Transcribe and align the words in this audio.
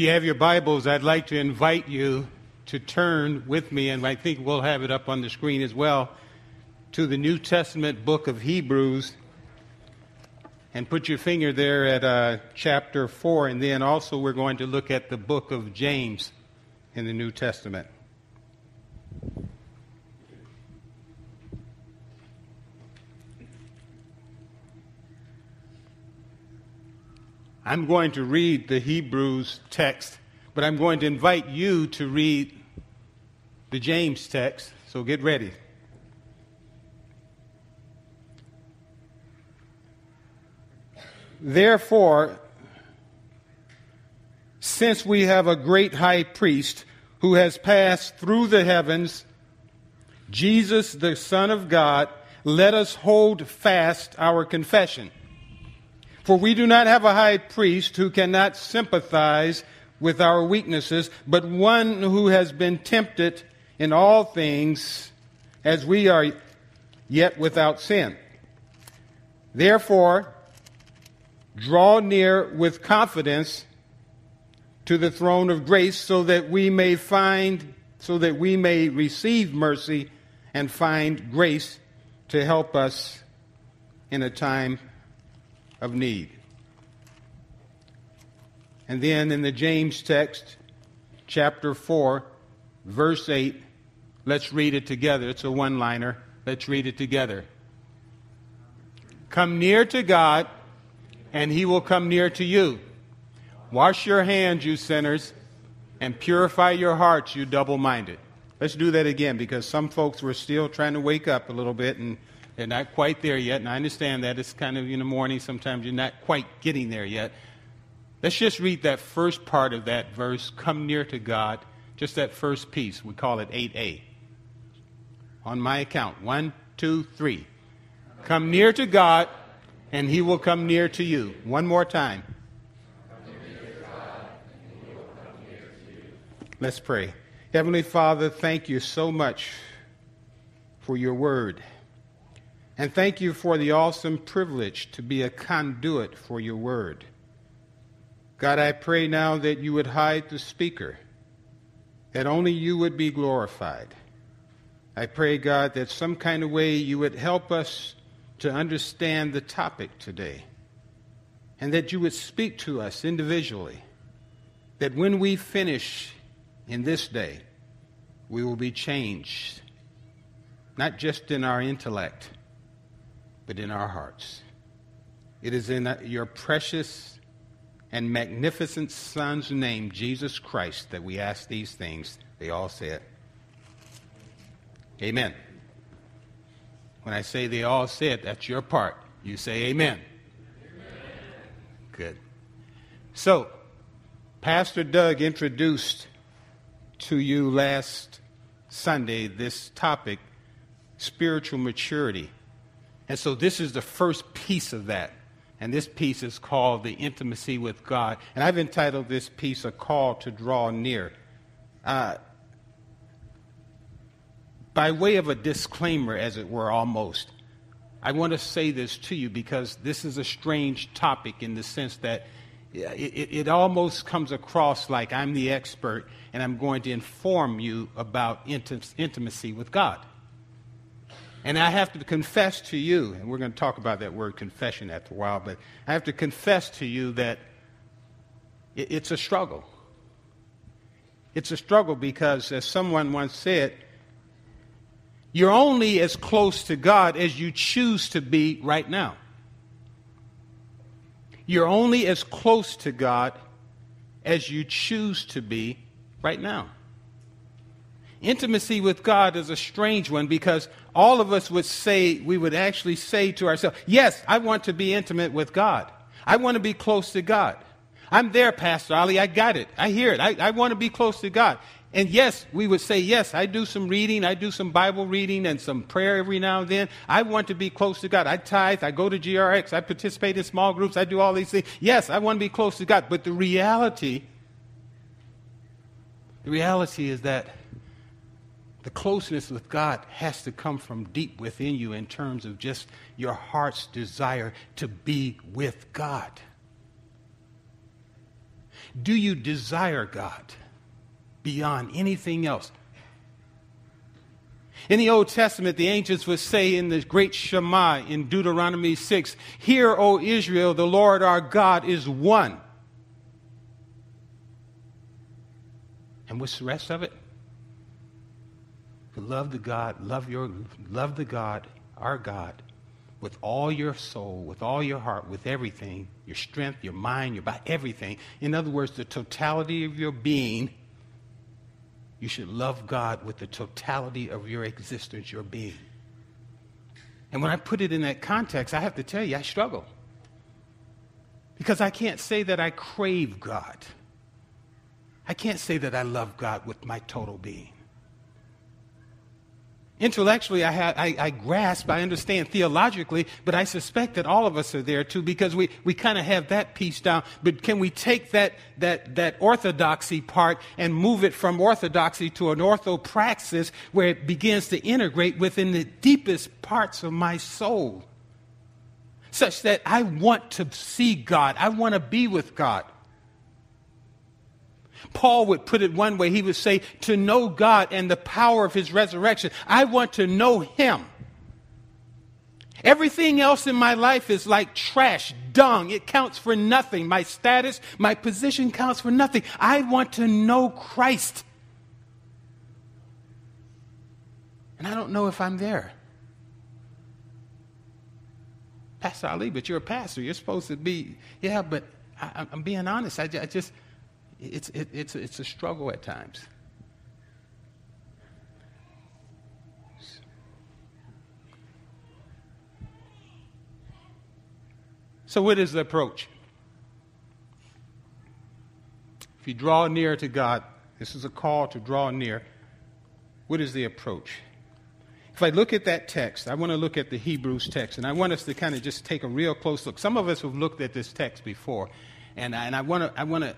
If 0.00 0.04
you 0.04 0.12
have 0.12 0.24
your 0.24 0.34
Bibles, 0.34 0.86
I'd 0.86 1.02
like 1.02 1.26
to 1.26 1.38
invite 1.38 1.86
you 1.86 2.26
to 2.64 2.78
turn 2.78 3.44
with 3.46 3.70
me, 3.70 3.90
and 3.90 4.06
I 4.06 4.14
think 4.14 4.38
we'll 4.40 4.62
have 4.62 4.82
it 4.82 4.90
up 4.90 5.10
on 5.10 5.20
the 5.20 5.28
screen 5.28 5.60
as 5.60 5.74
well, 5.74 6.08
to 6.92 7.06
the 7.06 7.18
New 7.18 7.38
Testament 7.38 8.02
book 8.02 8.26
of 8.26 8.40
Hebrews. 8.40 9.14
And 10.72 10.88
put 10.88 11.06
your 11.06 11.18
finger 11.18 11.52
there 11.52 11.84
at 11.84 12.02
uh, 12.02 12.38
chapter 12.54 13.08
4, 13.08 13.48
and 13.48 13.62
then 13.62 13.82
also 13.82 14.16
we're 14.16 14.32
going 14.32 14.56
to 14.56 14.66
look 14.66 14.90
at 14.90 15.10
the 15.10 15.18
book 15.18 15.50
of 15.50 15.74
James 15.74 16.32
in 16.94 17.04
the 17.04 17.12
New 17.12 17.30
Testament. 17.30 17.86
I'm 27.70 27.86
going 27.86 28.10
to 28.12 28.24
read 28.24 28.66
the 28.66 28.80
Hebrews 28.80 29.60
text, 29.70 30.18
but 30.54 30.64
I'm 30.64 30.76
going 30.76 30.98
to 30.98 31.06
invite 31.06 31.50
you 31.50 31.86
to 31.86 32.08
read 32.08 32.52
the 33.70 33.78
James 33.78 34.26
text, 34.26 34.72
so 34.88 35.04
get 35.04 35.22
ready. 35.22 35.52
Therefore, 41.40 42.40
since 44.58 45.06
we 45.06 45.26
have 45.26 45.46
a 45.46 45.54
great 45.54 45.94
high 45.94 46.24
priest 46.24 46.84
who 47.20 47.34
has 47.34 47.56
passed 47.56 48.16
through 48.16 48.48
the 48.48 48.64
heavens, 48.64 49.24
Jesus, 50.28 50.92
the 50.92 51.14
Son 51.14 51.52
of 51.52 51.68
God, 51.68 52.08
let 52.42 52.74
us 52.74 52.96
hold 52.96 53.46
fast 53.46 54.16
our 54.18 54.44
confession. 54.44 55.12
For 56.24 56.38
we 56.38 56.54
do 56.54 56.66
not 56.66 56.86
have 56.86 57.04
a 57.04 57.14
high 57.14 57.38
priest 57.38 57.96
who 57.96 58.10
cannot 58.10 58.56
sympathize 58.56 59.64
with 60.00 60.20
our 60.20 60.44
weaknesses, 60.44 61.10
but 61.26 61.44
one 61.44 62.02
who 62.02 62.28
has 62.28 62.52
been 62.52 62.78
tempted 62.78 63.42
in 63.78 63.92
all 63.92 64.24
things 64.24 65.10
as 65.64 65.84
we 65.84 66.08
are 66.08 66.26
yet 67.08 67.38
without 67.38 67.80
sin. 67.80 68.16
Therefore, 69.54 70.34
draw 71.56 72.00
near 72.00 72.48
with 72.54 72.82
confidence 72.82 73.64
to 74.86 74.96
the 74.96 75.10
throne 75.10 75.50
of 75.50 75.66
grace 75.66 75.96
so 75.96 76.24
that 76.24 76.50
we 76.50 76.70
may 76.70 76.96
find 76.96 77.74
so 77.98 78.16
that 78.16 78.36
we 78.36 78.56
may 78.56 78.88
receive 78.88 79.52
mercy 79.52 80.10
and 80.54 80.70
find 80.70 81.30
grace 81.30 81.78
to 82.28 82.42
help 82.42 82.74
us 82.74 83.22
in 84.10 84.22
a 84.22 84.30
time 84.30 84.78
of 85.80 85.94
need. 85.94 86.30
And 88.88 89.02
then 89.02 89.30
in 89.30 89.42
the 89.42 89.52
James 89.52 90.02
text, 90.02 90.56
chapter 91.26 91.74
4, 91.74 92.24
verse 92.84 93.28
8, 93.28 93.62
let's 94.24 94.52
read 94.52 94.74
it 94.74 94.86
together. 94.86 95.28
It's 95.28 95.44
a 95.44 95.50
one 95.50 95.78
liner. 95.78 96.18
Let's 96.44 96.68
read 96.68 96.86
it 96.86 96.98
together. 96.98 97.44
Come 99.28 99.60
near 99.60 99.84
to 99.84 100.02
God, 100.02 100.48
and 101.32 101.52
he 101.52 101.64
will 101.64 101.80
come 101.80 102.08
near 102.08 102.30
to 102.30 102.44
you. 102.44 102.80
Wash 103.70 104.06
your 104.06 104.24
hands, 104.24 104.64
you 104.64 104.76
sinners, 104.76 105.32
and 106.00 106.18
purify 106.18 106.72
your 106.72 106.96
hearts, 106.96 107.36
you 107.36 107.46
double 107.46 107.78
minded. 107.78 108.18
Let's 108.58 108.74
do 108.74 108.90
that 108.90 109.06
again 109.06 109.36
because 109.36 109.66
some 109.66 109.88
folks 109.88 110.22
were 110.22 110.34
still 110.34 110.68
trying 110.68 110.94
to 110.94 111.00
wake 111.00 111.28
up 111.28 111.48
a 111.48 111.52
little 111.52 111.74
bit 111.74 111.98
and 111.98 112.18
they're 112.60 112.66
not 112.66 112.92
quite 112.94 113.22
there 113.22 113.38
yet, 113.38 113.62
and 113.62 113.66
I 113.70 113.76
understand 113.76 114.22
that. 114.22 114.38
It's 114.38 114.52
kind 114.52 114.76
of 114.76 114.86
in 114.86 114.98
the 114.98 115.04
morning. 115.06 115.40
Sometimes 115.40 115.86
you're 115.86 115.94
not 115.94 116.12
quite 116.26 116.44
getting 116.60 116.90
there 116.90 117.06
yet. 117.06 117.32
Let's 118.22 118.36
just 118.36 118.60
read 118.60 118.82
that 118.82 119.00
first 119.00 119.46
part 119.46 119.72
of 119.72 119.86
that 119.86 120.12
verse, 120.12 120.52
come 120.58 120.86
near 120.86 121.02
to 121.06 121.18
God, 121.18 121.60
just 121.96 122.16
that 122.16 122.34
first 122.34 122.70
piece. 122.70 123.02
We 123.02 123.14
call 123.14 123.38
it 123.38 123.50
8a. 123.50 124.02
On 125.46 125.58
my 125.58 125.78
account, 125.78 126.20
one, 126.20 126.52
two, 126.76 127.04
three. 127.16 127.46
Come 128.24 128.50
near 128.50 128.74
to 128.74 128.84
God, 128.84 129.30
and 129.90 130.06
he 130.06 130.20
will 130.20 130.38
come 130.38 130.66
near 130.66 130.86
to 130.90 131.02
you. 131.02 131.34
One 131.44 131.66
more 131.66 131.86
time. 131.86 132.22
Let's 136.60 136.78
pray. 136.78 137.14
Heavenly 137.54 137.80
Father, 137.80 138.28
thank 138.28 138.68
you 138.68 138.80
so 138.80 139.10
much 139.10 139.48
for 140.80 140.98
your 140.98 141.14
word. 141.14 141.62
And 142.80 142.94
thank 142.94 143.20
you 143.20 143.34
for 143.34 143.58
the 143.58 143.72
awesome 143.72 144.16
privilege 144.16 144.90
to 144.92 145.02
be 145.02 145.20
a 145.20 145.28
conduit 145.28 146.16
for 146.16 146.40
your 146.40 146.56
word. 146.56 147.04
God, 148.38 148.58
I 148.58 148.72
pray 148.72 149.06
now 149.06 149.36
that 149.36 149.58
you 149.58 149.74
would 149.74 149.88
hide 149.88 150.30
the 150.30 150.38
speaker, 150.38 150.98
that 152.12 152.26
only 152.26 152.52
you 152.52 152.78
would 152.78 152.96
be 152.96 153.10
glorified. 153.10 153.94
I 154.96 155.04
pray, 155.04 155.36
God, 155.36 155.74
that 155.74 155.90
some 155.90 156.16
kind 156.16 156.42
of 156.42 156.50
way 156.50 156.76
you 156.76 156.98
would 156.98 157.14
help 157.14 157.52
us 157.52 157.96
to 158.38 158.50
understand 158.50 159.34
the 159.34 159.42
topic 159.42 159.98
today, 159.98 160.46
and 161.60 161.74
that 161.74 161.92
you 161.92 162.00
would 162.00 162.14
speak 162.14 162.56
to 162.60 162.80
us 162.80 163.04
individually, 163.04 163.84
that 164.78 164.94
when 164.94 165.18
we 165.18 165.36
finish 165.36 166.14
in 166.66 166.84
this 166.84 167.08
day, 167.08 167.40
we 168.30 168.42
will 168.42 168.56
be 168.56 168.72
changed, 168.72 169.60
not 170.78 170.96
just 170.96 171.30
in 171.30 171.44
our 171.44 171.60
intellect 171.60 172.30
but 173.50 173.58
in 173.58 173.72
our 173.72 173.88
hearts. 173.88 174.42
It 175.42 175.54
is 175.54 175.70
in 175.70 175.98
your 176.04 176.24
precious 176.24 177.18
and 177.90 178.08
magnificent 178.08 178.92
Son's 178.92 179.50
name, 179.50 179.90
Jesus 179.90 180.38
Christ, 180.38 180.92
that 180.92 181.02
we 181.02 181.18
ask 181.18 181.48
these 181.48 181.72
things. 181.72 182.16
They 182.38 182.50
all 182.50 182.68
say 182.68 182.90
it. 182.90 183.02
Amen. 185.02 185.34
When 187.02 187.12
I 187.12 187.22
say 187.22 187.48
they 187.48 187.64
all 187.64 187.88
say 187.88 188.10
it, 188.10 188.22
that's 188.22 188.48
your 188.48 188.62
part. 188.62 188.94
You 189.24 189.36
say 189.36 189.64
amen. 189.64 189.98
amen. 189.98 190.86
Good. 191.90 192.18
So, 193.14 193.48
Pastor 194.42 194.84
Doug 194.84 195.20
introduced 195.20 196.06
to 196.98 197.18
you 197.18 197.50
last 197.50 198.20
Sunday 198.68 199.26
this 199.26 199.72
topic 199.74 200.20
spiritual 200.98 201.58
maturity. 201.58 202.30
And 203.10 203.18
so 203.18 203.34
this 203.34 203.58
is 203.58 203.72
the 203.72 203.82
first 203.82 204.34
piece 204.34 204.72
of 204.72 204.86
that. 204.86 205.10
And 205.60 205.74
this 205.74 205.88
piece 205.88 206.22
is 206.22 206.38
called 206.38 206.84
the 206.84 206.92
intimacy 206.92 207.58
with 207.58 207.84
God. 207.84 208.18
And 208.36 208.44
I've 208.44 208.56
entitled 208.56 209.08
this 209.08 209.28
piece 209.28 209.64
A 209.64 209.72
Call 209.72 210.14
to 210.14 210.30
Draw 210.30 210.70
Near. 210.70 211.12
Uh, 211.84 212.18
by 214.74 214.92
way 214.92 215.16
of 215.16 215.28
a 215.28 215.34
disclaimer, 215.34 216.16
as 216.16 216.36
it 216.36 216.48
were, 216.48 216.70
almost, 216.70 217.32
I 218.00 218.12
want 218.12 218.32
to 218.32 218.38
say 218.38 218.70
this 218.70 218.96
to 218.98 219.16
you 219.16 219.28
because 219.28 219.74
this 219.82 220.04
is 220.04 220.16
a 220.16 220.22
strange 220.22 220.94
topic 220.94 221.42
in 221.42 221.56
the 221.56 221.64
sense 221.64 221.96
that 221.96 222.28
it, 222.72 222.78
it, 222.78 223.28
it, 223.32 223.48
almost 223.48 224.06
comes 224.06 224.30
across 224.30 224.88
like 224.88 225.12
I'm 225.12 225.34
the 225.34 225.50
expert 225.50 226.06
and 226.32 226.44
I'm 226.44 226.58
going 226.58 226.82
to 226.82 226.92
inform 226.92 227.58
you 227.58 227.88
about 227.96 228.42
intimacy 228.46 229.52
with 229.52 229.72
God. 229.72 229.98
And 231.44 231.58
I 231.58 231.70
have 231.70 231.92
to 231.92 232.04
confess 232.04 232.60
to 232.62 232.76
you, 232.76 233.14
and 233.14 233.28
we're 233.28 233.38
going 233.38 233.52
to 233.52 233.58
talk 233.58 233.78
about 233.78 234.00
that 234.00 234.12
word 234.12 234.36
confession 234.36 234.90
after 234.90 235.14
a 235.14 235.16
while, 235.16 235.40
but 235.40 235.58
I 235.86 235.92
have 235.94 236.04
to 236.04 236.12
confess 236.12 236.68
to 236.78 236.86
you 236.86 237.12
that 237.12 237.38
it's 238.76 239.10
a 239.10 239.16
struggle. 239.16 239.64
It's 241.34 241.50
a 241.50 241.56
struggle 241.56 241.96
because, 241.96 242.52
as 242.52 242.64
someone 242.64 243.12
once 243.12 243.34
said, 243.34 243.72
you're 245.32 245.50
only 245.50 246.00
as 246.00 246.16
close 246.16 246.64
to 246.64 246.76
God 246.76 247.16
as 247.16 247.38
you 247.38 247.52
choose 247.52 248.10
to 248.10 248.20
be 248.20 248.60
right 248.62 248.88
now. 248.88 249.16
You're 251.46 251.68
only 251.68 252.06
as 252.06 252.22
close 252.22 252.76
to 252.78 252.92
God 252.92 253.32
as 254.24 254.50
you 254.50 254.64
choose 254.64 255.24
to 255.26 255.40
be 255.40 255.78
right 256.22 256.40
now. 256.40 256.68
Intimacy 258.20 258.80
with 258.80 259.02
God 259.02 259.34
is 259.34 259.48
a 259.48 259.56
strange 259.56 260.10
one 260.10 260.26
because 260.26 260.68
all 260.94 261.20
of 261.20 261.32
us 261.32 261.50
would 261.50 261.64
say, 261.64 262.18
we 262.20 262.36
would 262.36 262.54
actually 262.54 262.96
say 262.96 263.32
to 263.32 263.46
ourselves, 263.46 263.76
Yes, 263.86 264.22
I 264.26 264.38
want 264.38 264.64
to 264.64 264.72
be 264.72 264.92
intimate 264.94 265.32
with 265.32 265.52
God. 265.52 265.90
I 266.26 266.36
want 266.36 266.56
to 266.56 266.60
be 266.60 266.74
close 266.74 267.12
to 267.12 267.22
God. 267.22 267.56
I'm 268.10 268.32
there, 268.32 268.52
Pastor 268.52 268.94
Ali. 268.94 269.18
I 269.18 269.26
got 269.26 269.56
it. 269.56 269.68
I 269.78 269.90
hear 269.90 270.12
it. 270.12 270.20
I, 270.20 270.34
I 270.38 270.50
want 270.50 270.72
to 270.72 270.76
be 270.76 270.88
close 270.88 271.20
to 271.20 271.30
God. 271.30 271.58
And 271.92 272.08
yes, 272.08 272.46
we 272.52 272.66
would 272.66 272.80
say, 272.80 272.98
Yes, 272.98 273.34
I 273.34 273.46
do 273.46 273.66
some 273.66 273.88
reading. 273.88 274.24
I 274.24 274.34
do 274.34 274.50
some 274.50 274.70
Bible 274.70 275.06
reading 275.06 275.46
and 275.46 275.60
some 275.60 275.82
prayer 275.82 276.18
every 276.18 276.38
now 276.38 276.60
and 276.62 276.68
then. 276.68 276.88
I 277.08 277.22
want 277.22 277.48
to 277.48 277.54
be 277.54 277.70
close 277.70 278.00
to 278.00 278.08
God. 278.08 278.26
I 278.26 278.36
tithe. 278.36 278.84
I 278.84 278.90
go 278.90 279.08
to 279.08 279.18
GRX. 279.18 279.72
I 279.72 279.80
participate 279.80 280.36
in 280.36 280.44
small 280.44 280.72
groups. 280.72 280.96
I 280.96 281.04
do 281.04 281.20
all 281.20 281.32
these 281.32 281.50
things. 281.50 281.66
Yes, 281.80 282.10
I 282.10 282.18
want 282.18 282.36
to 282.36 282.40
be 282.40 282.48
close 282.48 282.78
to 282.78 282.84
God. 282.84 283.06
But 283.08 283.24
the 283.24 283.32
reality, 283.32 284.22
the 286.44 286.50
reality 286.50 287.08
is 287.08 287.22
that 287.22 287.46
the 288.90 289.00
closeness 289.00 289.50
with 289.50 289.68
God 289.68 290.00
has 290.10 290.42
to 290.42 290.50
come 290.50 290.78
from 290.78 291.04
deep 291.04 291.40
within 291.40 291.76
you 291.76 291.92
in 291.92 292.06
terms 292.06 292.44
of 292.44 292.58
just 292.58 292.88
your 293.16 293.34
heart's 293.34 293.86
desire 293.86 294.52
to 294.76 294.88
be 294.88 295.38
with 295.52 295.92
God. 295.92 296.40
Do 299.00 299.14
you 299.14 299.36
desire 299.36 300.06
God 300.06 300.54
beyond 301.44 301.92
anything 301.94 302.46
else? 302.46 302.72
In 304.88 304.98
the 304.98 305.10
Old 305.10 305.28
Testament, 305.28 305.76
the 305.76 305.86
ancients 305.86 306.26
would 306.26 306.40
say 306.40 306.74
in 306.74 306.88
the 306.88 307.00
great 307.02 307.32
Shema 307.32 308.02
in 308.08 308.28
Deuteronomy 308.28 308.96
6 308.96 309.36
Hear, 309.60 309.94
O 309.96 310.18
Israel, 310.18 310.74
the 310.74 310.86
Lord 310.86 311.22
our 311.22 311.40
God 311.40 311.84
is 311.84 312.08
one. 312.08 312.60
And 316.28 316.40
what's 316.40 316.58
the 316.58 316.64
rest 316.64 316.90
of 316.90 317.04
it? 317.04 317.12
Love 319.28 319.50
the 319.52 319.58
God, 319.58 320.00
love 320.00 320.28
your 320.28 320.50
love 320.88 321.16
the 321.16 321.24
God, 321.24 321.66
our 321.96 322.18
God, 322.18 322.62
with 323.20 323.36
all 323.42 323.70
your 323.70 323.94
soul, 323.94 324.42
with 324.44 324.62
all 324.62 324.82
your 324.82 324.98
heart, 324.98 325.28
with 325.28 325.46
everything, 325.46 326.08
your 326.26 326.36
strength, 326.36 326.78
your 326.82 326.92
mind, 326.92 327.34
your 327.34 327.42
body, 327.42 327.60
everything. 327.66 328.16
In 328.40 328.54
other 328.54 328.70
words, 328.70 328.92
the 328.92 329.04
totality 329.04 329.84
of 329.84 329.98
your 329.98 330.12
being. 330.12 330.70
You 332.18 332.28
should 332.28 332.48
love 332.48 332.86
God 332.86 333.24
with 333.24 333.38
the 333.38 333.46
totality 333.46 334.28
of 334.28 334.46
your 334.48 334.64
existence, 334.64 335.32
your 335.32 335.42
being. 335.42 335.72
And 337.32 337.42
when 337.42 337.50
I 337.50 337.56
put 337.56 337.80
it 337.80 337.92
in 337.92 338.02
that 338.02 338.20
context, 338.20 338.74
I 338.74 338.80
have 338.80 338.96
to 338.96 339.02
tell 339.02 339.24
you, 339.24 339.36
I 339.36 339.42
struggle. 339.42 339.84
Because 341.56 341.80
I 341.80 341.90
can't 341.90 342.20
say 342.20 342.42
that 342.42 342.60
I 342.60 342.70
crave 342.70 343.40
God. 343.40 343.76
I 345.28 345.34
can't 345.34 345.58
say 345.58 345.78
that 345.78 345.94
I 345.94 346.02
love 346.02 346.36
God 346.36 346.66
with 346.66 346.84
my 346.84 346.98
total 347.00 347.38
being. 347.38 347.70
Intellectually, 350.00 350.64
I, 350.64 350.70
have, 350.70 350.94
I, 350.96 351.14
I 351.18 351.30
grasp, 351.30 351.90
I 351.90 352.00
understand 352.00 352.48
theologically, 352.48 353.26
but 353.44 353.54
I 353.54 353.64
suspect 353.64 354.14
that 354.14 354.24
all 354.24 354.46
of 354.46 354.56
us 354.56 354.74
are 354.74 354.80
there 354.80 355.04
too 355.04 355.20
because 355.20 355.54
we, 355.54 355.68
we 355.84 355.92
kind 355.92 356.16
of 356.16 356.24
have 356.24 356.48
that 356.48 356.74
piece 356.74 357.02
down. 357.02 357.22
But 357.42 357.62
can 357.62 357.78
we 357.78 357.90
take 357.90 358.30
that, 358.30 358.54
that, 358.78 359.16
that 359.16 359.36
orthodoxy 359.40 360.22
part 360.22 360.58
and 360.78 360.94
move 360.94 361.22
it 361.22 361.34
from 361.34 361.60
orthodoxy 361.60 362.30
to 362.30 362.50
an 362.50 362.60
orthopraxis 362.60 363.72
where 363.92 364.08
it 364.08 364.26
begins 364.26 364.68
to 364.68 364.78
integrate 364.78 365.38
within 365.38 365.72
the 365.72 365.84
deepest 365.84 366.62
parts 366.62 367.02
of 367.02 367.12
my 367.12 367.36
soul? 367.36 368.02
Such 369.30 369.60
that 369.62 369.82
I 369.84 370.02
want 370.02 370.50
to 370.52 370.66
see 370.72 371.14
God, 371.14 371.56
I 371.58 371.68
want 371.68 371.92
to 371.92 372.00
be 372.00 372.26
with 372.26 372.54
God. 372.54 372.84
Paul 375.12 375.46
would 375.46 375.66
put 375.66 375.82
it 375.82 375.92
one 375.92 376.18
way. 376.18 376.30
He 376.30 376.42
would 376.42 376.56
say, 376.56 376.82
to 377.02 377.16
know 377.16 377.48
God 377.48 377.88
and 377.90 378.10
the 378.10 378.16
power 378.16 378.64
of 378.64 378.74
his 378.74 378.92
resurrection. 378.92 379.50
I 379.66 379.84
want 379.84 380.14
to 380.14 380.26
know 380.26 380.60
him. 380.60 381.04
Everything 382.82 383.40
else 383.40 383.66
in 383.66 383.76
my 383.76 383.94
life 383.94 384.30
is 384.30 384.46
like 384.46 384.74
trash, 384.74 385.34
dung. 385.52 385.90
It 385.90 386.06
counts 386.06 386.38
for 386.38 386.56
nothing. 386.56 387.06
My 387.06 387.22
status, 387.22 387.80
my 387.98 388.14
position 388.14 388.70
counts 388.70 389.00
for 389.00 389.10
nothing. 389.10 389.42
I 389.58 389.82
want 389.82 390.14
to 390.14 390.26
know 390.26 390.70
Christ. 390.70 391.44
And 394.78 394.88
I 394.88 394.94
don't 394.94 395.10
know 395.10 395.26
if 395.26 395.40
I'm 395.42 395.58
there. 395.58 395.92
Pastor 399.00 399.28
Ali, 399.28 399.50
but 399.50 399.68
you're 399.68 399.78
a 399.78 399.82
pastor. 399.82 400.22
You're 400.22 400.34
supposed 400.34 400.68
to 400.68 400.76
be, 400.76 401.16
yeah, 401.42 401.62
but 401.62 401.84
I, 402.20 402.46
am 402.52 402.62
being 402.62 402.86
honest. 402.86 403.18
I, 403.18 403.24
I 403.24 403.46
just, 403.46 403.72
it's, 404.40 404.70
it, 404.70 404.88
it's, 404.92 405.14
it's 405.14 405.38
a 405.38 405.44
struggle 405.44 405.90
at 405.90 406.02
times. 406.02 406.40
So, 415.26 415.42
what 415.42 415.60
is 415.60 415.70
the 415.72 415.80
approach? 415.80 416.28
If 419.40 419.46
you 419.46 419.54
draw 419.54 419.86
near 419.86 420.16
to 420.16 420.26
God, 420.26 420.64
this 420.98 421.14
is 421.14 421.24
a 421.24 421.28
call 421.28 421.68
to 421.68 421.78
draw 421.78 422.10
near. 422.10 422.42
What 423.46 423.60
is 423.60 423.72
the 423.72 423.84
approach? 423.84 424.32
If 425.32 425.42
I 425.42 425.50
look 425.50 425.72
at 425.72 425.84
that 425.84 426.08
text, 426.08 426.48
I 426.48 426.54
want 426.54 426.70
to 426.70 426.76
look 426.76 426.96
at 426.96 427.10
the 427.10 427.16
Hebrews 427.16 427.68
text, 427.68 427.96
and 427.96 428.06
I 428.06 428.12
want 428.12 428.32
us 428.32 428.42
to 428.44 428.54
kind 428.54 428.74
of 428.74 428.82
just 428.82 429.04
take 429.04 429.22
a 429.22 429.28
real 429.28 429.54
close 429.54 429.86
look. 429.86 429.98
Some 429.98 430.16
of 430.16 430.28
us 430.28 430.42
have 430.42 430.54
looked 430.54 430.80
at 430.80 430.92
this 430.92 431.12
text 431.12 431.44
before, 431.44 431.90
and, 432.36 432.54
and 432.54 432.74
I, 432.74 432.80
want 432.80 433.04
to, 433.04 433.20
I 433.20 433.24
want 433.24 433.44
to 433.44 433.54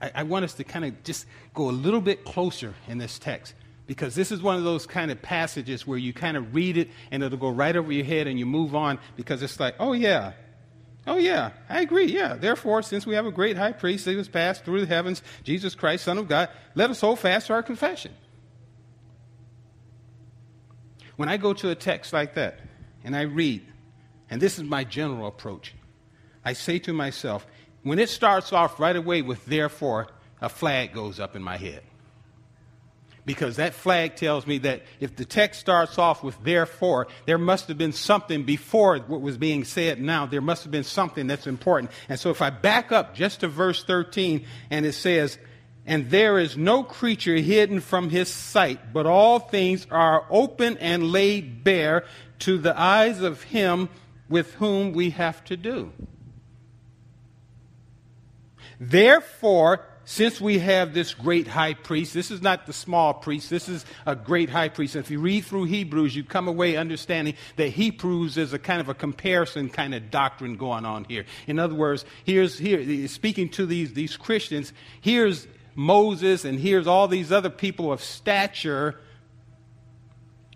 I, 0.00 0.10
I 0.16 0.22
want 0.24 0.44
us 0.44 0.54
to 0.54 0.64
kind 0.64 0.84
of 0.84 1.02
just 1.04 1.26
go 1.54 1.68
a 1.68 1.72
little 1.72 2.00
bit 2.00 2.24
closer 2.24 2.74
in 2.88 2.98
this 2.98 3.18
text 3.18 3.54
because 3.86 4.14
this 4.14 4.32
is 4.32 4.42
one 4.42 4.56
of 4.56 4.64
those 4.64 4.86
kind 4.86 5.10
of 5.10 5.22
passages 5.22 5.86
where 5.86 5.98
you 5.98 6.12
kind 6.12 6.36
of 6.36 6.54
read 6.54 6.76
it 6.76 6.90
and 7.10 7.22
it'll 7.22 7.38
go 7.38 7.50
right 7.50 7.76
over 7.76 7.92
your 7.92 8.04
head 8.04 8.26
and 8.26 8.38
you 8.38 8.46
move 8.46 8.74
on 8.74 8.98
because 9.16 9.42
it's 9.42 9.60
like, 9.60 9.76
oh, 9.78 9.92
yeah. 9.92 10.32
Oh, 11.06 11.18
yeah, 11.18 11.52
I 11.68 11.82
agree. 11.82 12.06
Yeah. 12.06 12.34
Therefore, 12.34 12.82
since 12.82 13.06
we 13.06 13.14
have 13.14 13.26
a 13.26 13.30
great 13.30 13.56
high 13.56 13.72
priest 13.72 14.04
that 14.06 14.16
was 14.16 14.28
passed 14.28 14.64
through 14.64 14.80
the 14.80 14.86
heavens, 14.86 15.22
Jesus 15.44 15.76
Christ, 15.76 16.04
Son 16.04 16.18
of 16.18 16.26
God, 16.26 16.48
let 16.74 16.90
us 16.90 17.00
hold 17.00 17.20
fast 17.20 17.46
to 17.46 17.52
our 17.52 17.62
confession. 17.62 18.12
When 21.14 21.28
I 21.28 21.36
go 21.36 21.54
to 21.54 21.70
a 21.70 21.76
text 21.76 22.12
like 22.12 22.34
that 22.34 22.58
and 23.04 23.14
I 23.14 23.22
read, 23.22 23.64
and 24.28 24.40
this 24.40 24.58
is 24.58 24.64
my 24.64 24.82
general 24.82 25.28
approach, 25.28 25.74
I 26.44 26.52
say 26.52 26.80
to 26.80 26.92
myself, 26.92 27.46
when 27.86 28.00
it 28.00 28.08
starts 28.08 28.52
off 28.52 28.80
right 28.80 28.96
away 28.96 29.22
with 29.22 29.46
therefore, 29.46 30.08
a 30.40 30.48
flag 30.48 30.92
goes 30.92 31.20
up 31.20 31.36
in 31.36 31.42
my 31.42 31.56
head. 31.56 31.84
Because 33.24 33.56
that 33.56 33.74
flag 33.74 34.16
tells 34.16 34.44
me 34.44 34.58
that 34.58 34.82
if 34.98 35.14
the 35.14 35.24
text 35.24 35.60
starts 35.60 35.96
off 35.96 36.24
with 36.24 36.36
therefore, 36.42 37.06
there 37.26 37.38
must 37.38 37.68
have 37.68 37.78
been 37.78 37.92
something 37.92 38.42
before 38.42 38.98
what 38.98 39.20
was 39.20 39.38
being 39.38 39.62
said 39.62 40.00
now. 40.00 40.26
There 40.26 40.40
must 40.40 40.64
have 40.64 40.72
been 40.72 40.82
something 40.82 41.28
that's 41.28 41.46
important. 41.46 41.92
And 42.08 42.18
so 42.18 42.30
if 42.30 42.42
I 42.42 42.50
back 42.50 42.90
up 42.90 43.14
just 43.14 43.40
to 43.40 43.48
verse 43.48 43.84
13 43.84 44.44
and 44.68 44.84
it 44.84 44.94
says, 44.94 45.38
and 45.86 46.10
there 46.10 46.40
is 46.40 46.56
no 46.56 46.82
creature 46.82 47.36
hidden 47.36 47.78
from 47.78 48.10
his 48.10 48.28
sight, 48.28 48.92
but 48.92 49.06
all 49.06 49.38
things 49.38 49.86
are 49.92 50.26
open 50.28 50.76
and 50.78 51.12
laid 51.12 51.62
bare 51.62 52.04
to 52.40 52.58
the 52.58 52.76
eyes 52.76 53.22
of 53.22 53.44
him 53.44 53.90
with 54.28 54.54
whom 54.54 54.92
we 54.92 55.10
have 55.10 55.44
to 55.44 55.56
do. 55.56 55.92
Therefore, 58.80 59.84
since 60.08 60.40
we 60.40 60.60
have 60.60 60.94
this 60.94 61.14
great 61.14 61.48
high 61.48 61.74
priest, 61.74 62.14
this 62.14 62.30
is 62.30 62.40
not 62.40 62.66
the 62.66 62.72
small 62.72 63.12
priest, 63.12 63.50
this 63.50 63.68
is 63.68 63.84
a 64.06 64.14
great 64.14 64.48
high 64.48 64.68
priest. 64.68 64.94
And 64.94 65.04
if 65.04 65.10
you 65.10 65.18
read 65.18 65.44
through 65.44 65.64
Hebrews, 65.64 66.14
you 66.14 66.22
come 66.22 66.46
away 66.46 66.76
understanding 66.76 67.34
that 67.56 67.70
Hebrews 67.70 68.36
is 68.36 68.52
a 68.52 68.58
kind 68.58 68.80
of 68.80 68.88
a 68.88 68.94
comparison 68.94 69.68
kind 69.68 69.96
of 69.96 70.10
doctrine 70.12 70.56
going 70.56 70.84
on 70.84 71.04
here. 71.04 71.24
In 71.48 71.58
other 71.58 71.74
words, 71.74 72.04
here's 72.24 72.56
here 72.56 73.08
speaking 73.08 73.48
to 73.50 73.66
these, 73.66 73.94
these 73.94 74.16
Christians, 74.16 74.72
here's 75.00 75.48
Moses 75.74 76.44
and 76.44 76.58
here's 76.58 76.86
all 76.86 77.08
these 77.08 77.32
other 77.32 77.50
people 77.50 77.92
of 77.92 78.00
stature. 78.00 79.00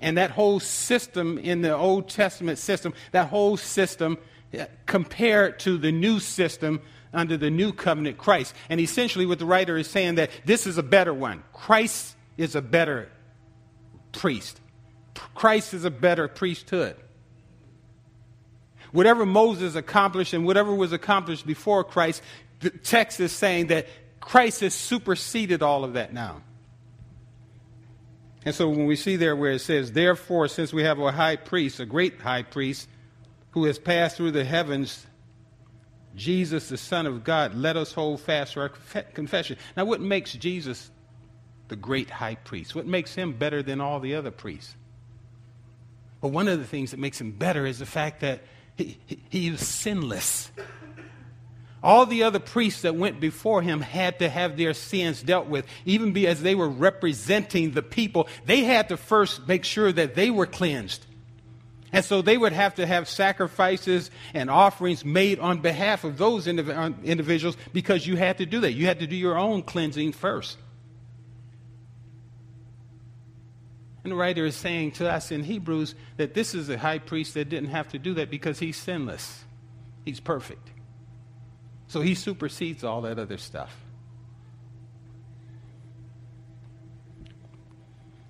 And 0.00 0.16
that 0.16 0.30
whole 0.30 0.60
system 0.60 1.38
in 1.38 1.60
the 1.60 1.76
Old 1.76 2.08
Testament 2.08 2.58
system, 2.58 2.94
that 3.10 3.28
whole 3.28 3.56
system 3.56 4.16
uh, 4.56 4.66
compared 4.86 5.58
to 5.60 5.76
the 5.76 5.92
new 5.92 6.20
system 6.20 6.80
under 7.12 7.36
the 7.36 7.50
new 7.50 7.72
covenant 7.72 8.18
Christ. 8.18 8.54
And 8.68 8.80
essentially, 8.80 9.26
what 9.26 9.38
the 9.38 9.46
writer 9.46 9.76
is 9.76 9.88
saying 9.88 10.16
that 10.16 10.30
this 10.44 10.66
is 10.66 10.78
a 10.78 10.82
better 10.82 11.12
one. 11.12 11.42
Christ 11.52 12.14
is 12.36 12.54
a 12.54 12.62
better 12.62 13.10
priest. 14.12 14.60
Christ 15.34 15.74
is 15.74 15.84
a 15.84 15.90
better 15.90 16.28
priesthood. 16.28 16.96
Whatever 18.92 19.24
Moses 19.24 19.76
accomplished 19.76 20.32
and 20.32 20.44
whatever 20.44 20.74
was 20.74 20.92
accomplished 20.92 21.46
before 21.46 21.84
Christ, 21.84 22.22
the 22.60 22.70
text 22.70 23.20
is 23.20 23.32
saying 23.32 23.68
that 23.68 23.86
Christ 24.20 24.60
has 24.60 24.74
superseded 24.74 25.62
all 25.62 25.84
of 25.84 25.94
that 25.94 26.12
now. 26.12 26.42
And 28.44 28.54
so 28.54 28.68
when 28.68 28.86
we 28.86 28.96
see 28.96 29.16
there 29.16 29.36
where 29.36 29.52
it 29.52 29.60
says, 29.60 29.92
Therefore, 29.92 30.48
since 30.48 30.72
we 30.72 30.82
have 30.82 30.98
a 30.98 31.12
high 31.12 31.36
priest, 31.36 31.78
a 31.78 31.86
great 31.86 32.20
high 32.20 32.42
priest, 32.42 32.88
who 33.52 33.64
has 33.64 33.78
passed 33.78 34.16
through 34.16 34.30
the 34.30 34.44
heavens, 34.44 35.06
Jesus, 36.16 36.68
the 36.68 36.76
Son 36.76 37.06
of 37.06 37.24
God, 37.24 37.54
let 37.54 37.76
us 37.76 37.92
hold 37.92 38.20
fast 38.20 38.54
to 38.54 38.60
our 38.60 38.68
confession. 38.68 39.56
Now, 39.76 39.84
what 39.84 40.00
makes 40.00 40.32
Jesus 40.32 40.90
the 41.68 41.76
great 41.76 42.10
high 42.10 42.34
priest? 42.34 42.74
What 42.74 42.86
makes 42.86 43.14
him 43.14 43.32
better 43.32 43.62
than 43.62 43.80
all 43.80 44.00
the 44.00 44.16
other 44.16 44.30
priests? 44.30 44.74
Well, 46.20 46.32
one 46.32 46.48
of 46.48 46.58
the 46.58 46.66
things 46.66 46.90
that 46.90 47.00
makes 47.00 47.20
him 47.20 47.32
better 47.32 47.64
is 47.64 47.78
the 47.78 47.86
fact 47.86 48.20
that 48.20 48.42
he, 48.76 48.98
he, 49.06 49.22
he 49.30 49.50
was 49.50 49.66
sinless. 49.66 50.50
All 51.82 52.04
the 52.04 52.24
other 52.24 52.40
priests 52.40 52.82
that 52.82 52.94
went 52.94 53.20
before 53.20 53.62
him 53.62 53.80
had 53.80 54.18
to 54.18 54.28
have 54.28 54.58
their 54.58 54.74
sins 54.74 55.22
dealt 55.22 55.46
with. 55.46 55.64
Even 55.86 56.14
as 56.26 56.42
they 56.42 56.54
were 56.54 56.68
representing 56.68 57.70
the 57.70 57.82
people, 57.82 58.28
they 58.44 58.64
had 58.64 58.90
to 58.90 58.98
first 58.98 59.48
make 59.48 59.64
sure 59.64 59.90
that 59.90 60.14
they 60.14 60.28
were 60.28 60.46
cleansed. 60.46 61.06
And 61.92 62.04
so 62.04 62.22
they 62.22 62.38
would 62.38 62.52
have 62.52 62.76
to 62.76 62.86
have 62.86 63.08
sacrifices 63.08 64.10
and 64.32 64.48
offerings 64.48 65.04
made 65.04 65.40
on 65.40 65.58
behalf 65.58 66.04
of 66.04 66.18
those 66.18 66.46
indiv- 66.46 66.68
uh, 66.68 66.94
individuals 67.02 67.56
because 67.72 68.06
you 68.06 68.16
had 68.16 68.38
to 68.38 68.46
do 68.46 68.60
that. 68.60 68.72
You 68.72 68.86
had 68.86 69.00
to 69.00 69.06
do 69.06 69.16
your 69.16 69.36
own 69.36 69.62
cleansing 69.62 70.12
first. 70.12 70.56
And 74.04 74.12
the 74.12 74.16
writer 74.16 74.46
is 74.46 74.54
saying 74.54 74.92
to 74.92 75.10
us 75.10 75.30
in 75.30 75.42
Hebrews 75.42 75.94
that 76.16 76.32
this 76.32 76.54
is 76.54 76.68
a 76.68 76.78
high 76.78 76.98
priest 76.98 77.34
that 77.34 77.48
didn't 77.48 77.70
have 77.70 77.88
to 77.88 77.98
do 77.98 78.14
that 78.14 78.30
because 78.30 78.58
he's 78.60 78.76
sinless, 78.76 79.44
he's 80.04 80.20
perfect. 80.20 80.70
So 81.88 82.00
he 82.00 82.14
supersedes 82.14 82.84
all 82.84 83.02
that 83.02 83.18
other 83.18 83.36
stuff. 83.36 83.76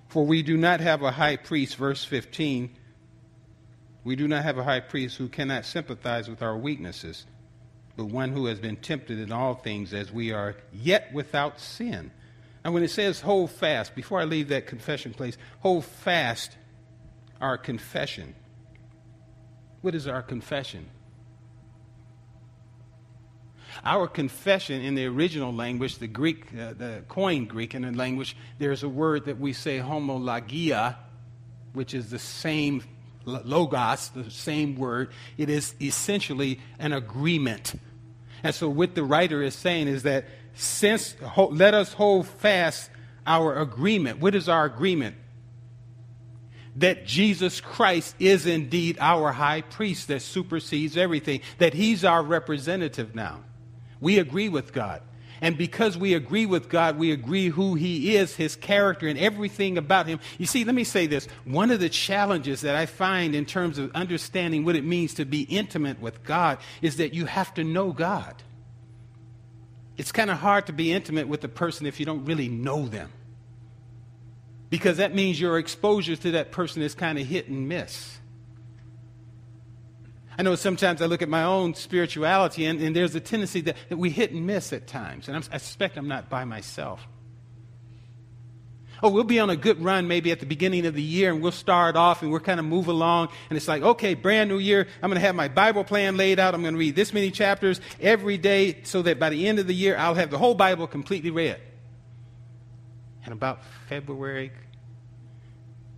For 0.09 0.25
we 0.25 0.41
do 0.41 0.57
not 0.57 0.81
have 0.81 1.03
a 1.03 1.11
high 1.11 1.37
priest, 1.37 1.75
verse 1.75 2.03
15 2.03 2.75
we 4.03 4.15
do 4.15 4.27
not 4.27 4.43
have 4.43 4.57
a 4.57 4.63
high 4.63 4.79
priest 4.79 5.17
who 5.17 5.27
cannot 5.27 5.65
sympathize 5.65 6.27
with 6.27 6.41
our 6.41 6.57
weaknesses, 6.57 7.25
but 7.95 8.05
one 8.05 8.31
who 8.31 8.45
has 8.47 8.59
been 8.59 8.77
tempted 8.77 9.19
in 9.19 9.31
all 9.31 9.53
things 9.53 9.93
as 9.93 10.11
we 10.11 10.31
are, 10.31 10.55
yet 10.73 11.13
without 11.13 11.59
sin. 11.59 12.11
And 12.63 12.73
when 12.73 12.83
it 12.83 12.89
says 12.89 13.21
hold 13.21 13.51
fast, 13.51 13.95
before 13.95 14.19
I 14.19 14.23
leave 14.23 14.49
that 14.49 14.67
confession 14.67 15.13
place, 15.13 15.37
hold 15.59 15.85
fast 15.85 16.57
our 17.39 17.57
confession. 17.57 18.35
What 19.81 19.95
is 19.95 20.07
our 20.07 20.21
confession? 20.21 20.87
Our 23.83 24.07
confession 24.07 24.81
in 24.81 24.95
the 24.95 25.05
original 25.05 25.53
language, 25.53 25.97
the 25.97 26.07
Greek, 26.07 26.47
uh, 26.53 26.73
the 26.73 27.03
Koine 27.07 27.47
Greek 27.47 27.73
in 27.73 27.83
the 27.83 27.91
language, 27.91 28.35
there's 28.59 28.83
a 28.83 28.89
word 28.89 29.25
that 29.25 29.39
we 29.39 29.53
say 29.53 29.79
homologia, 29.79 30.97
which 31.73 31.93
is 31.93 32.09
the 32.09 32.19
same 32.19 32.83
logos, 33.25 34.09
the 34.09 34.29
same 34.29 34.75
word. 34.75 35.11
It 35.37 35.49
is 35.49 35.75
essentially 35.81 36.59
an 36.79 36.93
agreement. 36.93 37.73
And 38.43 38.53
so, 38.53 38.69
what 38.69 38.95
the 38.95 39.03
writer 39.03 39.41
is 39.41 39.55
saying 39.55 39.87
is 39.87 40.03
that 40.03 40.25
since, 40.53 41.15
let 41.37 41.73
us 41.73 41.93
hold 41.93 42.27
fast 42.27 42.89
our 43.25 43.59
agreement. 43.59 44.19
What 44.19 44.35
is 44.35 44.49
our 44.49 44.65
agreement? 44.65 45.15
That 46.77 47.05
Jesus 47.05 47.61
Christ 47.61 48.15
is 48.19 48.45
indeed 48.45 48.97
our 48.99 49.31
high 49.31 49.61
priest 49.61 50.07
that 50.07 50.21
supersedes 50.21 50.97
everything, 50.97 51.41
that 51.57 51.73
he's 51.73 52.03
our 52.03 52.23
representative 52.23 53.13
now. 53.13 53.41
We 53.99 54.17
agree 54.19 54.49
with 54.49 54.73
God. 54.73 55.01
And 55.41 55.57
because 55.57 55.97
we 55.97 56.13
agree 56.13 56.45
with 56.45 56.69
God, 56.69 56.99
we 56.99 57.11
agree 57.11 57.49
who 57.49 57.73
He 57.73 58.15
is, 58.15 58.35
His 58.35 58.55
character, 58.55 59.07
and 59.07 59.17
everything 59.17 59.77
about 59.77 60.05
Him. 60.05 60.19
You 60.37 60.45
see, 60.45 60.63
let 60.63 60.75
me 60.75 60.83
say 60.83 61.07
this. 61.07 61.27
One 61.45 61.71
of 61.71 61.79
the 61.79 61.89
challenges 61.89 62.61
that 62.61 62.75
I 62.75 62.85
find 62.85 63.33
in 63.33 63.45
terms 63.45 63.79
of 63.79 63.91
understanding 63.93 64.63
what 64.63 64.75
it 64.75 64.85
means 64.85 65.15
to 65.15 65.25
be 65.25 65.41
intimate 65.41 65.99
with 65.99 66.23
God 66.23 66.59
is 66.83 66.97
that 66.97 67.15
you 67.15 67.25
have 67.25 67.53
to 67.55 67.63
know 67.63 67.91
God. 67.91 68.35
It's 69.97 70.11
kind 70.11 70.29
of 70.29 70.37
hard 70.37 70.67
to 70.67 70.73
be 70.73 70.91
intimate 70.93 71.27
with 71.27 71.43
a 71.43 71.49
person 71.49 71.87
if 71.87 71.99
you 71.99 72.05
don't 72.05 72.25
really 72.25 72.47
know 72.47 72.87
them. 72.87 73.11
Because 74.69 74.97
that 74.97 75.13
means 75.13 75.41
your 75.41 75.57
exposure 75.57 76.15
to 76.15 76.31
that 76.31 76.51
person 76.51 76.81
is 76.83 76.93
kind 76.93 77.17
of 77.19 77.25
hit 77.25 77.49
and 77.49 77.67
miss. 77.67 78.19
I 80.41 80.43
know 80.43 80.55
sometimes 80.55 81.03
I 81.03 81.05
look 81.05 81.21
at 81.21 81.29
my 81.29 81.43
own 81.43 81.75
spirituality, 81.75 82.65
and, 82.65 82.81
and 82.81 82.95
there's 82.95 83.13
a 83.13 83.19
tendency 83.19 83.61
that, 83.61 83.75
that 83.89 83.97
we 83.97 84.09
hit 84.09 84.31
and 84.31 84.47
miss 84.47 84.73
at 84.73 84.87
times. 84.87 85.27
And 85.27 85.37
I'm, 85.37 85.43
I 85.51 85.59
suspect 85.59 85.97
I'm 85.97 86.07
not 86.07 86.31
by 86.31 86.45
myself. 86.45 87.07
Oh, 89.03 89.09
we'll 89.09 89.23
be 89.23 89.39
on 89.39 89.51
a 89.51 89.55
good 89.55 89.83
run 89.83 90.07
maybe 90.07 90.31
at 90.31 90.39
the 90.39 90.47
beginning 90.47 90.87
of 90.87 90.95
the 90.95 91.01
year, 91.03 91.31
and 91.31 91.43
we'll 91.43 91.51
start 91.51 91.95
off 91.95 92.23
and 92.23 92.31
we'll 92.31 92.39
kind 92.39 92.59
of 92.59 92.65
move 92.65 92.87
along. 92.87 93.29
And 93.51 93.57
it's 93.57 93.67
like, 93.67 93.83
okay, 93.83 94.15
brand 94.15 94.49
new 94.49 94.57
year. 94.57 94.87
I'm 95.03 95.11
going 95.11 95.21
to 95.21 95.27
have 95.27 95.35
my 95.35 95.47
Bible 95.47 95.83
plan 95.83 96.17
laid 96.17 96.39
out. 96.39 96.55
I'm 96.55 96.63
going 96.63 96.73
to 96.73 96.79
read 96.79 96.95
this 96.95 97.13
many 97.13 97.29
chapters 97.29 97.79
every 97.99 98.39
day 98.39 98.81
so 98.81 99.03
that 99.03 99.19
by 99.19 99.29
the 99.29 99.47
end 99.47 99.59
of 99.59 99.67
the 99.67 99.75
year, 99.75 99.95
I'll 99.95 100.15
have 100.15 100.31
the 100.31 100.39
whole 100.39 100.55
Bible 100.55 100.87
completely 100.87 101.29
read. 101.29 101.59
And 103.25 103.31
about 103.31 103.59
February, 103.89 104.51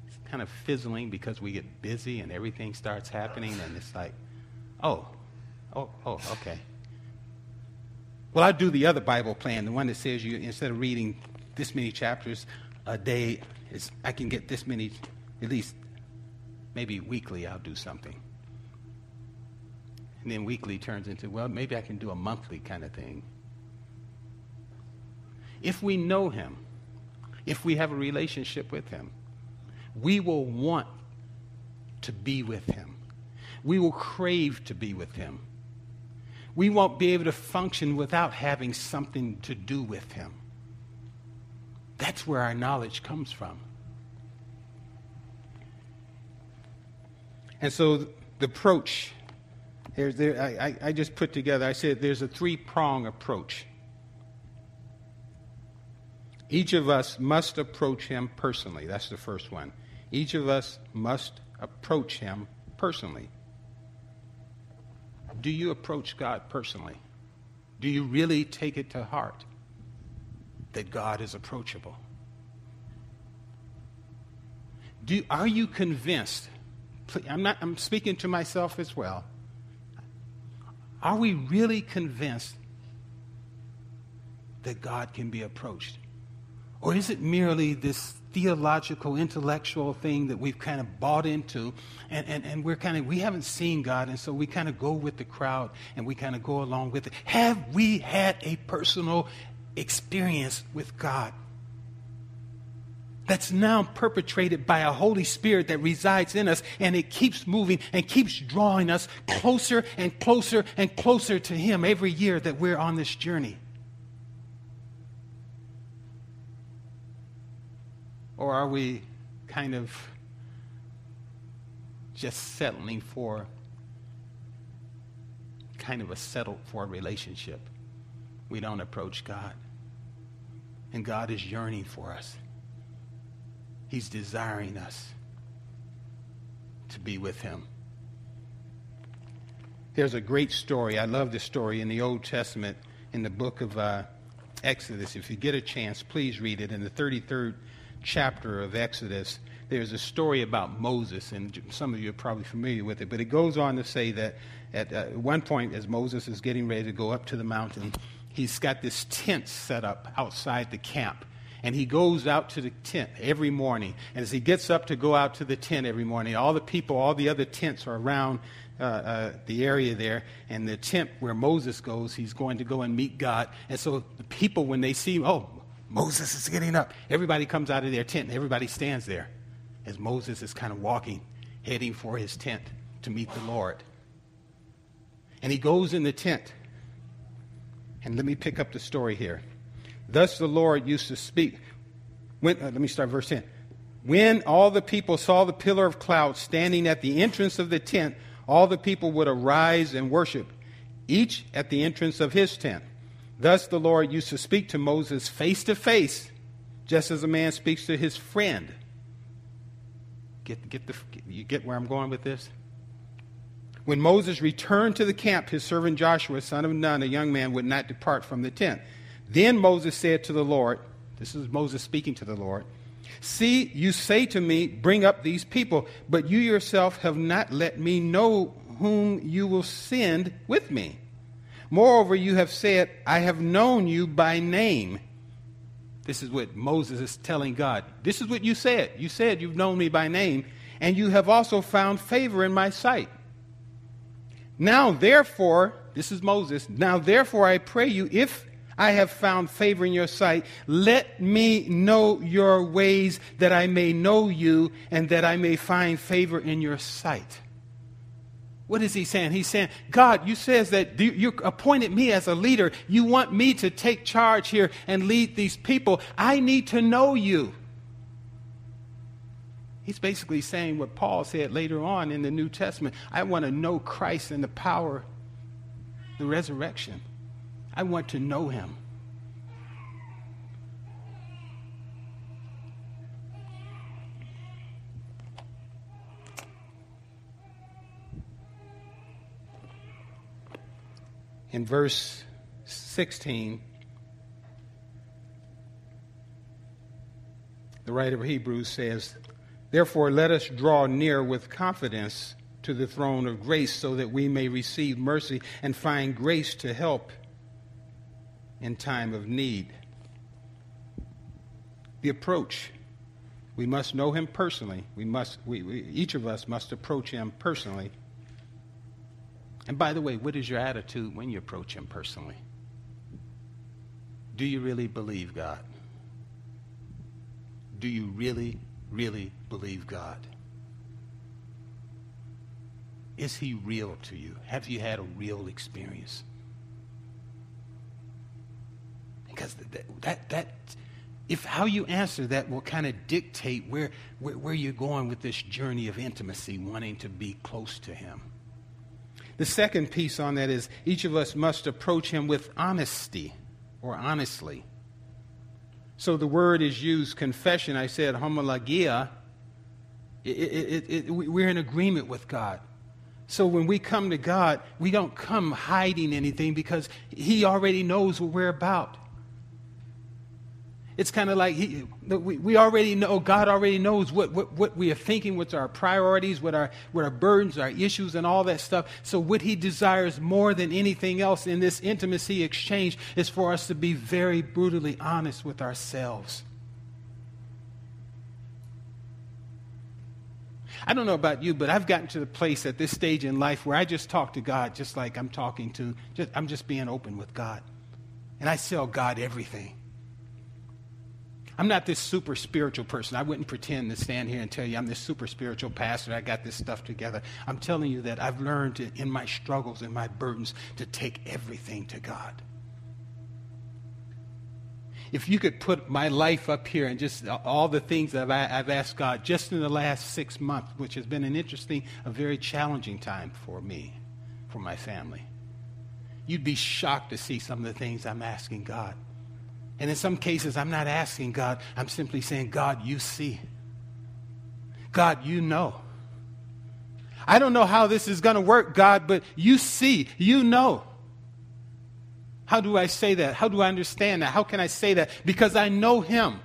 it's 0.06 0.18
kind 0.30 0.42
of 0.42 0.50
fizzling 0.66 1.10
because 1.12 1.42
we 1.42 1.54
get 1.54 1.82
busy 1.82 2.20
and 2.20 2.30
everything 2.30 2.74
starts 2.74 3.08
happening, 3.08 3.54
and 3.54 3.78
it's 3.78 3.96
like, 3.96 4.12
Oh, 4.84 5.08
oh, 5.74 5.90
oh, 6.06 6.20
okay. 6.34 6.60
Well, 8.34 8.44
I 8.44 8.52
do 8.52 8.70
the 8.70 8.86
other 8.86 9.00
Bible 9.00 9.34
plan, 9.34 9.64
the 9.64 9.72
one 9.72 9.88
that 9.88 9.96
says 9.96 10.26
you 10.26 10.38
instead 10.38 10.72
of 10.72 10.80
reading 10.80 11.18
this 11.56 11.74
many 11.74 11.92
chapters 11.92 12.46
a 12.86 12.98
day, 12.98 13.40
is 13.72 13.92
I 14.04 14.12
can 14.12 14.28
get 14.28 14.50
this 14.50 14.68
many, 14.68 14.92
at 15.42 15.50
least 15.50 15.74
maybe 16.76 17.00
weekly. 17.00 17.48
I'll 17.48 17.60
do 17.60 17.76
something, 17.76 18.16
and 20.24 20.32
then 20.32 20.44
weekly 20.44 20.78
turns 20.78 21.08
into 21.08 21.30
well, 21.30 21.48
maybe 21.48 21.78
I 21.78 21.82
can 21.82 21.98
do 21.98 22.10
a 22.10 22.16
monthly 22.16 22.60
kind 22.60 22.84
of 22.84 22.92
thing. 22.92 23.24
If 25.62 25.82
we 25.82 25.96
know 25.96 26.28
Him, 26.28 26.58
if 27.46 27.64
we 27.64 27.78
have 27.78 27.94
a 27.94 27.96
relationship 27.96 28.70
with 28.72 28.90
Him, 28.90 29.12
we 29.96 30.20
will 30.20 30.46
want 30.46 30.88
to 32.02 32.12
be 32.12 32.44
with 32.44 32.66
Him 32.66 32.93
we 33.64 33.80
will 33.80 33.92
crave 33.92 34.64
to 34.66 34.76
be 34.76 34.94
with 34.94 35.16
Him. 35.16 35.40
We 36.56 36.70
won't 36.70 37.00
be 37.00 37.14
able 37.14 37.26
to 37.26 37.32
function 37.32 37.96
without 37.96 38.34
having 38.34 38.74
something 38.74 39.40
to 39.42 39.56
do 39.56 39.82
with 39.82 40.12
Him. 40.12 40.34
That's 41.98 42.28
where 42.28 42.42
our 42.42 42.54
knowledge 42.54 43.02
comes 43.04 43.32
from. 43.32 43.60
And 47.62 47.72
so 47.72 48.08
the 48.40 48.46
approach, 48.46 49.14
there, 49.96 50.42
I, 50.60 50.76
I 50.82 50.92
just 50.92 51.16
put 51.16 51.32
together, 51.32 51.66
I 51.66 51.72
said 51.72 52.02
there's 52.02 52.22
a 52.22 52.28
three 52.28 52.58
prong 52.58 53.08
approach. 53.08 53.66
Each 56.50 56.74
of 56.74 56.90
us 56.90 57.18
must 57.20 57.58
approach 57.58 58.08
him 58.08 58.30
personally. 58.36 58.86
That's 58.86 59.10
the 59.10 59.18
first 59.18 59.52
one. 59.52 59.72
Each 60.12 60.34
of 60.34 60.50
us 60.50 60.78
must 60.92 61.40
approach 61.60 62.20
him 62.20 62.48
personally 62.78 63.30
do 65.42 65.50
you 65.50 65.72
approach 65.72 66.18
God 66.18 66.50
personally? 66.50 66.96
Do 67.80 67.90
you 67.90 68.04
really 68.04 68.46
take 68.46 68.78
it 68.78 68.92
to 68.92 69.04
heart 69.04 69.44
that 70.74 70.90
God 70.90 71.22
is 71.22 71.36
approachable? 71.36 71.96
Do, 75.06 75.22
are 75.30 75.48
you 75.48 75.68
convinced? 75.68 76.48
I'm, 77.30 77.44
not, 77.44 77.58
I'm 77.62 77.78
speaking 77.78 78.16
to 78.18 78.28
myself 78.28 78.80
as 78.80 78.96
well. 78.96 79.26
Are 81.02 81.18
we 81.18 81.34
really 81.34 81.82
convinced 81.82 82.56
that 84.64 84.82
God 84.82 85.14
can 85.14 85.30
be 85.30 85.42
approached? 85.42 85.98
Or 86.80 86.96
is 86.96 87.10
it 87.10 87.20
merely 87.20 87.74
this 87.74 88.14
theological, 88.34 89.16
intellectual 89.16 89.94
thing 89.94 90.28
that 90.28 90.38
we've 90.38 90.58
kind 90.58 90.82
of 90.82 91.00
bought 91.00 91.26
into, 91.26 91.74
and, 92.10 92.28
and, 92.28 92.44
and 92.46 92.66
we're 92.66 92.76
kind 92.76 92.98
of, 92.98 93.06
we 93.06 93.20
haven't 93.20 93.44
seen 93.44 93.84
God, 93.84 94.10
and 94.10 94.20
so 94.20 94.34
we 94.34 94.48
kind 94.48 94.68
of 94.68 94.78
go 94.80 94.92
with 94.92 95.18
the 95.18 95.24
crowd 95.24 95.70
and 95.96 96.06
we 96.06 96.16
kind 96.16 96.36
of 96.36 96.44
go 96.44 96.62
along 96.62 96.92
with 96.92 97.08
it. 97.08 97.14
Have 97.26 97.74
we 97.74 98.00
had 98.00 98.36
a 98.42 98.56
personal 98.68 99.28
experience 99.76 100.64
with 100.74 100.98
God? 100.98 101.34
That's 103.26 103.52
now 103.52 103.84
perpetrated 103.84 104.66
by 104.66 104.80
a 104.80 104.92
Holy 104.92 105.24
Spirit 105.24 105.70
that 105.70 105.78
resides 105.78 106.36
in 106.36 106.50
us, 106.50 106.62
and 106.80 106.96
it 106.96 107.10
keeps 107.10 107.48
moving 107.48 107.80
and 107.94 108.06
keeps 108.06 108.38
drawing 108.38 108.90
us 108.90 109.08
closer 109.28 109.86
and 109.96 110.20
closer 110.20 110.66
and 110.76 110.94
closer 110.96 111.40
to 111.40 111.54
Him 111.54 111.86
every 111.86 112.12
year 112.12 112.40
that 112.40 112.60
we're 112.60 112.78
on 112.78 112.96
this 112.96 113.16
journey. 113.16 113.58
Or 118.54 118.58
are 118.58 118.68
we 118.68 119.02
kind 119.48 119.74
of 119.74 119.92
just 122.14 122.56
settling 122.56 123.02
for 123.02 123.48
kind 125.80 126.04
of 126.04 126.12
a 126.12 126.16
settled 126.16 126.60
for 126.66 126.86
relationship? 126.86 127.60
We 128.50 128.60
don't 128.60 128.80
approach 128.80 129.24
God. 129.24 129.54
And 130.94 131.04
God 131.04 131.32
is 131.32 131.44
yearning 131.44 131.84
for 131.84 132.12
us. 132.12 132.38
He's 133.88 134.08
desiring 134.08 134.78
us 134.78 135.10
to 136.90 137.00
be 137.00 137.18
with 137.18 137.42
Him. 137.42 137.64
There's 139.96 140.14
a 140.14 140.22
great 140.22 140.52
story. 140.52 141.00
I 141.00 141.06
love 141.06 141.32
this 141.32 141.44
story 141.44 141.82
in 141.82 141.88
the 141.88 142.02
Old 142.02 142.24
Testament, 142.24 142.78
in 143.14 143.24
the 143.24 143.32
book 143.32 143.62
of 143.62 143.80
uh, 143.80 144.04
Exodus. 144.64 145.16
If 145.16 145.32
you 145.32 145.38
get 145.38 145.56
a 145.56 145.62
chance, 145.62 146.04
please 146.04 146.40
read 146.40 146.62
it. 146.62 146.72
In 146.72 146.84
the 146.84 146.92
33rd 146.92 147.56
chapter 148.04 148.62
of 148.62 148.76
Exodus, 148.76 149.40
there's 149.70 149.92
a 149.92 149.98
story 149.98 150.42
about 150.42 150.80
Moses, 150.80 151.32
and 151.32 151.60
some 151.70 151.94
of 151.94 152.00
you 152.00 152.10
are 152.10 152.14
probably 152.14 152.44
familiar 152.44 152.84
with 152.84 153.02
it, 153.02 153.10
but 153.10 153.20
it 153.20 153.26
goes 153.26 153.58
on 153.58 153.78
to 153.78 153.84
say 153.84 154.12
that 154.12 154.36
at 154.74 154.92
uh, 154.92 155.06
one 155.06 155.42
point, 155.42 155.74
as 155.74 155.88
Moses 155.88 156.28
is 156.28 156.42
getting 156.42 156.68
ready 156.68 156.84
to 156.84 156.92
go 156.92 157.12
up 157.12 157.26
to 157.28 157.38
the 157.38 157.44
mountain, 157.44 157.94
he's 158.30 158.60
got 158.60 158.82
this 158.82 159.06
tent 159.10 159.48
set 159.48 159.84
up 159.84 160.12
outside 160.18 160.72
the 160.72 160.78
camp. 160.78 161.26
And 161.66 161.74
he 161.74 161.86
goes 161.86 162.28
out 162.28 162.50
to 162.52 162.62
the 162.62 162.72
tent 162.84 163.10
every 163.22 163.50
morning. 163.50 163.96
And 164.14 164.24
as 164.24 164.32
he 164.32 164.42
gets 164.42 164.70
up 164.70 164.88
to 164.88 164.98
go 164.98 165.16
out 165.16 165.36
to 165.36 165.46
the 165.46 165.56
tent 165.56 165.88
every 165.88 166.04
morning, 166.04 166.36
all 166.36 166.54
the 166.54 166.60
people, 166.60 166.98
all 166.98 167.16
the 167.16 167.30
other 167.30 167.46
tents 167.46 167.88
are 167.88 167.96
around 167.96 168.40
uh, 168.80 168.84
uh, 168.84 169.34
the 169.46 169.64
area 169.66 169.96
there. 169.96 170.24
And 170.50 170.68
the 170.68 170.76
tent 170.76 171.10
where 171.22 171.34
Moses 171.34 171.80
goes, 171.80 172.14
he's 172.14 172.34
going 172.34 172.58
to 172.58 172.66
go 172.66 172.82
and 172.82 172.98
meet 172.98 173.18
God. 173.18 173.48
And 173.70 173.80
so 173.80 174.04
the 174.18 174.26
people, 174.26 174.66
when 174.66 174.82
they 174.82 174.92
see, 174.92 175.24
oh, 175.24 175.48
Moses 175.94 176.34
is 176.34 176.50
getting 176.50 176.76
up. 176.76 176.92
Everybody 177.08 177.46
comes 177.46 177.70
out 177.70 177.86
of 177.86 177.92
their 177.92 178.04
tent 178.04 178.30
and 178.30 178.36
everybody 178.36 178.66
stands 178.66 179.06
there 179.06 179.30
as 179.86 180.00
Moses 180.00 180.42
is 180.42 180.52
kind 180.52 180.74
of 180.74 180.82
walking, 180.82 181.22
heading 181.62 181.94
for 181.94 182.18
his 182.18 182.36
tent 182.36 182.64
to 183.04 183.12
meet 183.12 183.32
the 183.32 183.42
Lord. 183.42 183.84
And 185.44 185.52
he 185.52 185.60
goes 185.60 185.94
in 185.94 186.02
the 186.02 186.12
tent. 186.12 186.52
And 188.04 188.16
let 188.16 188.26
me 188.26 188.34
pick 188.34 188.60
up 188.60 188.72
the 188.72 188.80
story 188.80 189.14
here. 189.14 189.44
Thus 190.10 190.40
the 190.40 190.48
Lord 190.48 190.88
used 190.88 191.10
to 191.10 191.16
speak. 191.16 191.60
When, 192.40 192.58
uh, 192.58 192.66
let 192.66 192.82
me 192.82 192.88
start 192.88 193.10
verse 193.10 193.30
10. 193.30 193.44
When 194.04 194.42
all 194.42 194.72
the 194.72 194.82
people 194.82 195.18
saw 195.18 195.46
the 195.46 195.54
pillar 195.54 195.86
of 195.86 196.00
cloud 196.00 196.38
standing 196.38 196.88
at 196.88 197.02
the 197.02 197.22
entrance 197.22 197.60
of 197.60 197.70
the 197.70 197.80
tent, 197.80 198.16
all 198.48 198.66
the 198.66 198.80
people 198.80 199.12
would 199.12 199.28
arise 199.28 199.94
and 199.94 200.10
worship, 200.10 200.48
each 201.08 201.46
at 201.54 201.70
the 201.70 201.84
entrance 201.84 202.20
of 202.20 202.34
his 202.34 202.58
tent. 202.58 202.84
Thus 203.40 203.68
the 203.68 203.80
Lord 203.80 204.12
used 204.12 204.30
to 204.30 204.38
speak 204.38 204.70
to 204.70 204.78
Moses 204.78 205.28
face 205.28 205.64
to 205.66 205.76
face, 205.76 206.32
just 206.86 207.12
as 207.12 207.24
a 207.24 207.28
man 207.28 207.52
speaks 207.52 207.86
to 207.88 207.98
his 207.98 208.16
friend. 208.16 208.74
Get, 210.44 210.70
get 210.70 210.88
the, 210.88 210.96
you 211.28 211.44
get 211.44 211.66
where 211.66 211.76
I'm 211.76 211.88
going 211.88 212.10
with 212.10 212.24
this? 212.24 212.50
When 213.86 214.00
Moses 214.00 214.42
returned 214.42 214.96
to 214.98 215.06
the 215.06 215.14
camp, 215.14 215.50
his 215.50 215.64
servant 215.64 215.98
Joshua, 215.98 216.42
son 216.42 216.64
of 216.64 216.72
Nun, 216.72 217.04
a 217.04 217.06
young 217.06 217.34
man, 217.34 217.54
would 217.54 217.66
not 217.66 217.88
depart 217.88 218.24
from 218.24 218.42
the 218.42 218.52
tent. 218.52 218.82
Then 219.30 219.58
Moses 219.58 219.96
said 219.96 220.24
to 220.26 220.34
the 220.34 220.46
Lord, 220.46 220.80
This 221.18 221.36
is 221.36 221.50
Moses 221.50 221.82
speaking 221.82 222.16
to 222.16 222.26
the 222.26 222.36
Lord. 222.36 222.66
See, 223.20 223.66
you 223.74 223.92
say 223.92 224.26
to 224.28 224.40
me, 224.40 224.68
Bring 224.68 225.04
up 225.04 225.24
these 225.24 225.44
people, 225.44 225.88
but 226.10 226.30
you 226.30 226.40
yourself 226.40 227.00
have 227.00 227.18
not 227.18 227.52
let 227.52 227.80
me 227.80 228.00
know 228.00 228.54
whom 228.80 229.22
you 229.24 229.48
will 229.48 229.64
send 229.64 230.34
with 230.48 230.72
me. 230.72 230.98
Moreover, 231.74 232.14
you 232.14 232.36
have 232.36 232.52
said, 232.52 232.92
I 233.04 233.18
have 233.22 233.42
known 233.42 233.88
you 233.88 234.06
by 234.06 234.40
name. 234.40 235.00
This 236.06 236.22
is 236.22 236.30
what 236.30 236.56
Moses 236.56 237.00
is 237.00 237.18
telling 237.18 237.56
God. 237.56 237.84
This 238.04 238.22
is 238.22 238.28
what 238.28 238.44
you 238.44 238.54
said. 238.54 238.92
You 239.00 239.10
said 239.10 239.42
you've 239.42 239.56
known 239.56 239.80
me 239.80 239.90
by 239.90 240.08
name, 240.08 240.46
and 240.80 240.96
you 240.96 241.10
have 241.10 241.30
also 241.30 241.62
found 241.62 242.00
favor 242.00 242.46
in 242.46 242.54
my 242.54 242.70
sight. 242.70 243.10
Now, 244.60 244.92
therefore, 244.92 245.74
this 245.96 246.12
is 246.12 246.22
Moses. 246.22 246.70
Now, 246.70 247.00
therefore, 247.00 247.48
I 247.48 247.58
pray 247.58 247.88
you, 247.88 248.08
if 248.12 248.46
I 248.78 248.92
have 248.92 249.10
found 249.10 249.50
favor 249.50 249.84
in 249.84 249.94
your 249.94 250.06
sight. 250.06 250.46
Let 250.68 251.20
me 251.20 251.68
know 251.68 252.22
your 252.22 252.64
ways 252.64 253.20
that 253.40 253.52
I 253.52 253.66
may 253.66 253.94
know 253.94 254.30
you 254.30 254.72
and 254.92 255.10
that 255.10 255.26
I 255.26 255.38
may 255.38 255.56
find 255.56 256.00
favor 256.00 256.40
in 256.40 256.62
your 256.62 256.78
sight. 256.78 257.40
What 258.68 258.82
is 258.82 258.94
he 258.94 259.04
saying? 259.04 259.32
He's 259.32 259.48
saying, 259.48 259.70
God, 259.92 260.28
you 260.28 260.36
says 260.36 260.70
that 260.70 261.00
you 261.00 261.34
appointed 261.44 261.92
me 261.92 262.12
as 262.12 262.28
a 262.28 262.36
leader. 262.36 262.72
You 262.88 263.04
want 263.04 263.34
me 263.34 263.54
to 263.56 263.70
take 263.70 264.06
charge 264.06 264.50
here 264.50 264.72
and 264.88 265.08
lead 265.08 265.36
these 265.36 265.58
people. 265.58 266.00
I 266.18 266.40
need 266.40 266.68
to 266.68 266.82
know 266.82 267.14
you. 267.14 267.54
He's 269.84 270.00
basically 270.00 270.40
saying 270.40 270.78
what 270.78 270.96
Paul 270.96 271.26
said 271.26 271.52
later 271.52 271.84
on 271.84 272.10
in 272.10 272.22
the 272.22 272.32
New 272.32 272.48
Testament. 272.48 272.96
I 273.12 273.24
want 273.24 273.44
to 273.44 273.52
know 273.52 273.80
Christ 273.80 274.32
and 274.32 274.42
the 274.42 274.48
power, 274.48 275.04
the 276.18 276.26
resurrection. 276.26 277.02
I 277.74 277.84
want 277.84 278.08
to 278.10 278.20
know 278.20 278.48
him. 278.48 278.78
In 291.54 291.68
verse 291.68 292.24
16, 292.66 293.62
the 297.86 297.94
writer 297.94 298.16
of 298.16 298.24
Hebrews 298.24 298.68
says, 298.68 299.16
Therefore, 299.70 300.10
let 300.10 300.32
us 300.32 300.50
draw 300.50 300.88
near 300.88 301.24
with 301.24 301.52
confidence 301.52 302.34
to 302.64 302.74
the 302.74 302.88
throne 302.88 303.28
of 303.28 303.44
grace 303.44 303.72
so 303.72 303.96
that 303.98 304.12
we 304.12 304.28
may 304.28 304.48
receive 304.48 304.98
mercy 304.98 305.44
and 305.62 305.76
find 305.76 306.16
grace 306.16 306.56
to 306.56 306.74
help 306.74 307.12
in 308.60 308.76
time 308.76 309.14
of 309.14 309.28
need. 309.28 309.72
The 312.02 312.10
approach 312.10 312.72
we 313.56 313.68
must 313.68 313.94
know 313.94 314.12
him 314.12 314.26
personally. 314.26 314.84
We 314.96 315.06
must, 315.06 315.38
we, 315.46 315.62
we, 315.62 315.84
each 315.84 316.16
of 316.16 316.26
us 316.26 316.48
must 316.48 316.72
approach 316.72 317.12
him 317.12 317.32
personally. 317.38 317.92
And 319.68 319.78
by 319.78 319.94
the 319.94 320.02
way, 320.02 320.18
what 320.18 320.36
is 320.36 320.50
your 320.50 320.60
attitude 320.60 321.16
when 321.16 321.30
you 321.30 321.38
approach 321.38 321.76
him 321.76 321.88
personally? 321.88 322.36
Do 324.36 324.46
you 324.46 324.60
really 324.60 324.88
believe 324.88 325.34
God? 325.34 325.60
Do 327.80 327.88
you 327.88 328.06
really, 328.16 328.60
really 328.92 329.32
believe 329.50 329.88
God? 329.88 330.18
Is 333.18 333.38
he 333.38 333.54
real 333.54 333.98
to 334.04 334.18
you? 334.18 334.36
Have 334.46 334.68
you 334.68 334.80
had 334.80 335.00
a 335.00 335.04
real 335.04 335.48
experience? 335.48 336.24
Because 339.30 339.54
that, 339.54 340.02
that, 340.02 340.30
that 340.30 340.48
if 341.30 341.46
how 341.46 341.66
you 341.66 341.86
answer 341.86 342.28
that 342.28 342.50
will 342.50 342.62
kind 342.62 342.86
of 342.86 343.08
dictate 343.08 343.66
where, 343.70 343.92
where, 344.20 344.38
where 344.38 344.54
you're 344.54 344.74
going 344.74 345.08
with 345.08 345.22
this 345.22 345.42
journey 345.42 345.88
of 345.88 345.98
intimacy, 345.98 346.58
wanting 346.58 346.96
to 346.98 347.10
be 347.10 347.38
close 347.44 347.80
to 347.80 347.94
Him. 347.94 348.22
The 349.38 349.46
second 349.46 349.92
piece 349.92 350.20
on 350.20 350.36
that 350.36 350.50
is 350.50 350.70
each 350.86 351.06
of 351.06 351.16
us 351.16 351.36
must 351.36 351.68
approach 351.68 352.12
Him 352.12 352.28
with 352.28 352.50
honesty 352.56 353.34
or 353.82 353.96
honestly. 353.96 354.64
So 355.98 356.18
the 356.18 356.28
word 356.28 356.62
is 356.62 356.84
used 356.84 357.18
confession. 357.18 357.76
I 357.76 357.88
said 357.88 358.16
homologia. 358.16 359.10
It, 360.24 360.30
it, 360.30 360.90
it, 360.90 361.12
we're 361.12 361.50
in 361.50 361.58
agreement 361.58 362.08
with 362.08 362.28
God. 362.28 362.60
So 363.28 363.48
when 363.48 363.68
we 363.68 363.80
come 363.80 364.10
to 364.10 364.18
God, 364.18 364.62
we 364.80 364.92
don't 364.92 365.16
come 365.16 365.52
hiding 365.52 366.14
anything 366.14 366.54
because 366.54 366.90
He 367.10 367.46
already 367.46 367.84
knows 367.84 368.22
what 368.22 368.32
we're 368.32 368.50
about. 368.50 368.98
It's 370.96 371.10
kind 371.10 371.30
of 371.30 371.38
like 371.38 371.56
he, 371.56 371.88
we, 372.08 372.38
we 372.38 372.56
already 372.56 372.94
know, 372.94 373.08
oh, 373.08 373.20
God 373.20 373.48
already 373.48 373.80
knows 373.80 374.12
what, 374.12 374.32
what, 374.32 374.54
what 374.54 374.78
we 374.78 374.92
are 374.92 374.96
thinking, 374.96 375.38
what's 375.38 375.54
our 375.54 375.68
priorities, 375.68 376.40
what 376.40 376.54
our, 376.54 376.70
what 376.92 377.04
our 377.04 377.12
burdens, 377.12 377.58
our 377.58 377.70
issues, 377.70 378.14
and 378.14 378.28
all 378.28 378.44
that 378.44 378.60
stuff. 378.60 378.86
So, 379.02 379.20
what 379.20 379.42
He 379.42 379.56
desires 379.56 380.22
more 380.22 380.54
than 380.54 380.72
anything 380.72 381.20
else 381.20 381.48
in 381.48 381.60
this 381.60 381.80
intimacy 381.80 382.44
exchange 382.44 382.98
is 383.16 383.28
for 383.28 383.54
us 383.54 383.68
to 383.68 383.76
be 383.76 383.94
very 383.94 384.42
brutally 384.44 384.98
honest 385.00 385.44
with 385.44 385.62
ourselves. 385.62 386.44
I 390.86 390.94
don't 390.94 391.06
know 391.06 391.14
about 391.14 391.44
you, 391.44 391.54
but 391.54 391.70
I've 391.70 391.88
gotten 391.88 392.08
to 392.08 392.20
the 392.20 392.26
place 392.26 392.66
at 392.66 392.78
this 392.78 392.92
stage 392.92 393.26
in 393.26 393.40
life 393.40 393.66
where 393.66 393.78
I 393.78 393.86
just 393.86 394.10
talk 394.10 394.34
to 394.34 394.42
God 394.42 394.76
just 394.76 394.98
like 394.98 395.18
I'm 395.18 395.30
talking 395.30 395.72
to, 395.74 395.96
just, 396.14 396.30
I'm 396.36 396.48
just 396.48 396.68
being 396.68 396.90
open 396.90 397.18
with 397.18 397.34
God. 397.34 397.64
And 398.40 398.50
I 398.50 398.58
tell 398.58 398.86
God 398.86 399.18
everything. 399.18 399.76
I'm 401.58 401.68
not 401.68 401.86
this 401.86 402.00
super 402.00 402.36
spiritual 402.36 402.86
person. 402.86 403.16
I 403.16 403.22
wouldn't 403.22 403.48
pretend 403.48 403.92
to 403.92 403.96
stand 403.96 404.30
here 404.30 404.42
and 404.42 404.50
tell 404.50 404.66
you 404.66 404.78
I'm 404.78 404.88
this 404.88 405.00
super 405.00 405.28
spiritual 405.28 405.70
pastor. 405.70 406.14
I 406.14 406.22
got 406.22 406.44
this 406.44 406.56
stuff 406.56 406.84
together. 406.84 407.22
I'm 407.46 407.60
telling 407.60 407.92
you 407.92 408.02
that 408.04 408.22
I've 408.22 408.42
learned 408.42 408.78
to, 408.78 408.90
in 408.96 409.10
my 409.10 409.26
struggles 409.26 409.82
and 409.82 409.94
my 409.94 410.08
burdens 410.08 410.54
to 410.78 410.86
take 410.86 411.22
everything 411.28 411.86
to 411.88 412.00
God. 412.00 412.42
If 415.12 415.30
you 415.30 415.38
could 415.38 415.60
put 415.60 415.92
my 415.92 416.08
life 416.08 416.50
up 416.50 416.68
here 416.68 416.88
and 416.88 416.98
just 416.98 417.28
all 417.28 417.68
the 417.68 417.80
things 417.80 418.14
that 418.14 418.32
I've 418.32 418.70
asked 418.70 418.98
God 418.98 419.24
just 419.24 419.52
in 419.52 419.60
the 419.60 419.70
last 419.70 420.12
six 420.12 420.42
months, 420.42 420.72
which 420.78 420.96
has 420.96 421.06
been 421.06 421.24
an 421.24 421.36
interesting, 421.36 421.84
a 422.04 422.10
very 422.10 422.36
challenging 422.36 422.98
time 422.98 423.32
for 423.46 423.62
me, 423.62 423.94
for 424.48 424.58
my 424.58 424.76
family, 424.76 425.22
you'd 426.26 426.44
be 426.44 426.56
shocked 426.56 427.12
to 427.12 427.18
see 427.20 427.38
some 427.38 427.60
of 427.60 427.66
the 427.66 427.78
things 427.78 428.08
I'm 428.08 428.24
asking 428.24 428.64
God. 428.64 428.96
And 429.80 429.90
in 429.90 429.96
some 429.96 430.18
cases, 430.18 430.56
I'm 430.56 430.70
not 430.70 430.88
asking 430.88 431.32
God, 431.32 431.60
I'm 431.76 431.88
simply 431.88 432.22
saying, 432.22 432.52
God, 432.52 432.84
you 432.84 433.00
see. 433.00 433.40
God, 434.92 435.26
you 435.26 435.42
know. 435.42 435.82
I 437.28 437.40
don't 437.40 437.54
know 437.54 437.66
how 437.66 437.88
this 437.88 438.08
is 438.08 438.22
going 438.22 438.36
to 438.36 438.42
work, 438.42 438.76
God, 438.76 439.08
but 439.08 439.24
you 439.36 439.58
see, 439.58 440.08
you 440.18 440.44
know. 440.44 440.84
How 442.46 442.62
do 442.62 442.78
I 442.78 442.86
say 442.86 443.16
that? 443.16 443.34
How 443.34 443.48
do 443.48 443.62
I 443.62 443.68
understand 443.68 444.22
that? 444.22 444.28
How 444.28 444.44
can 444.44 444.60
I 444.60 444.68
say 444.68 444.96
that? 444.96 445.10
Because 445.26 445.56
I 445.56 445.70
know 445.70 446.02
Him. 446.02 446.40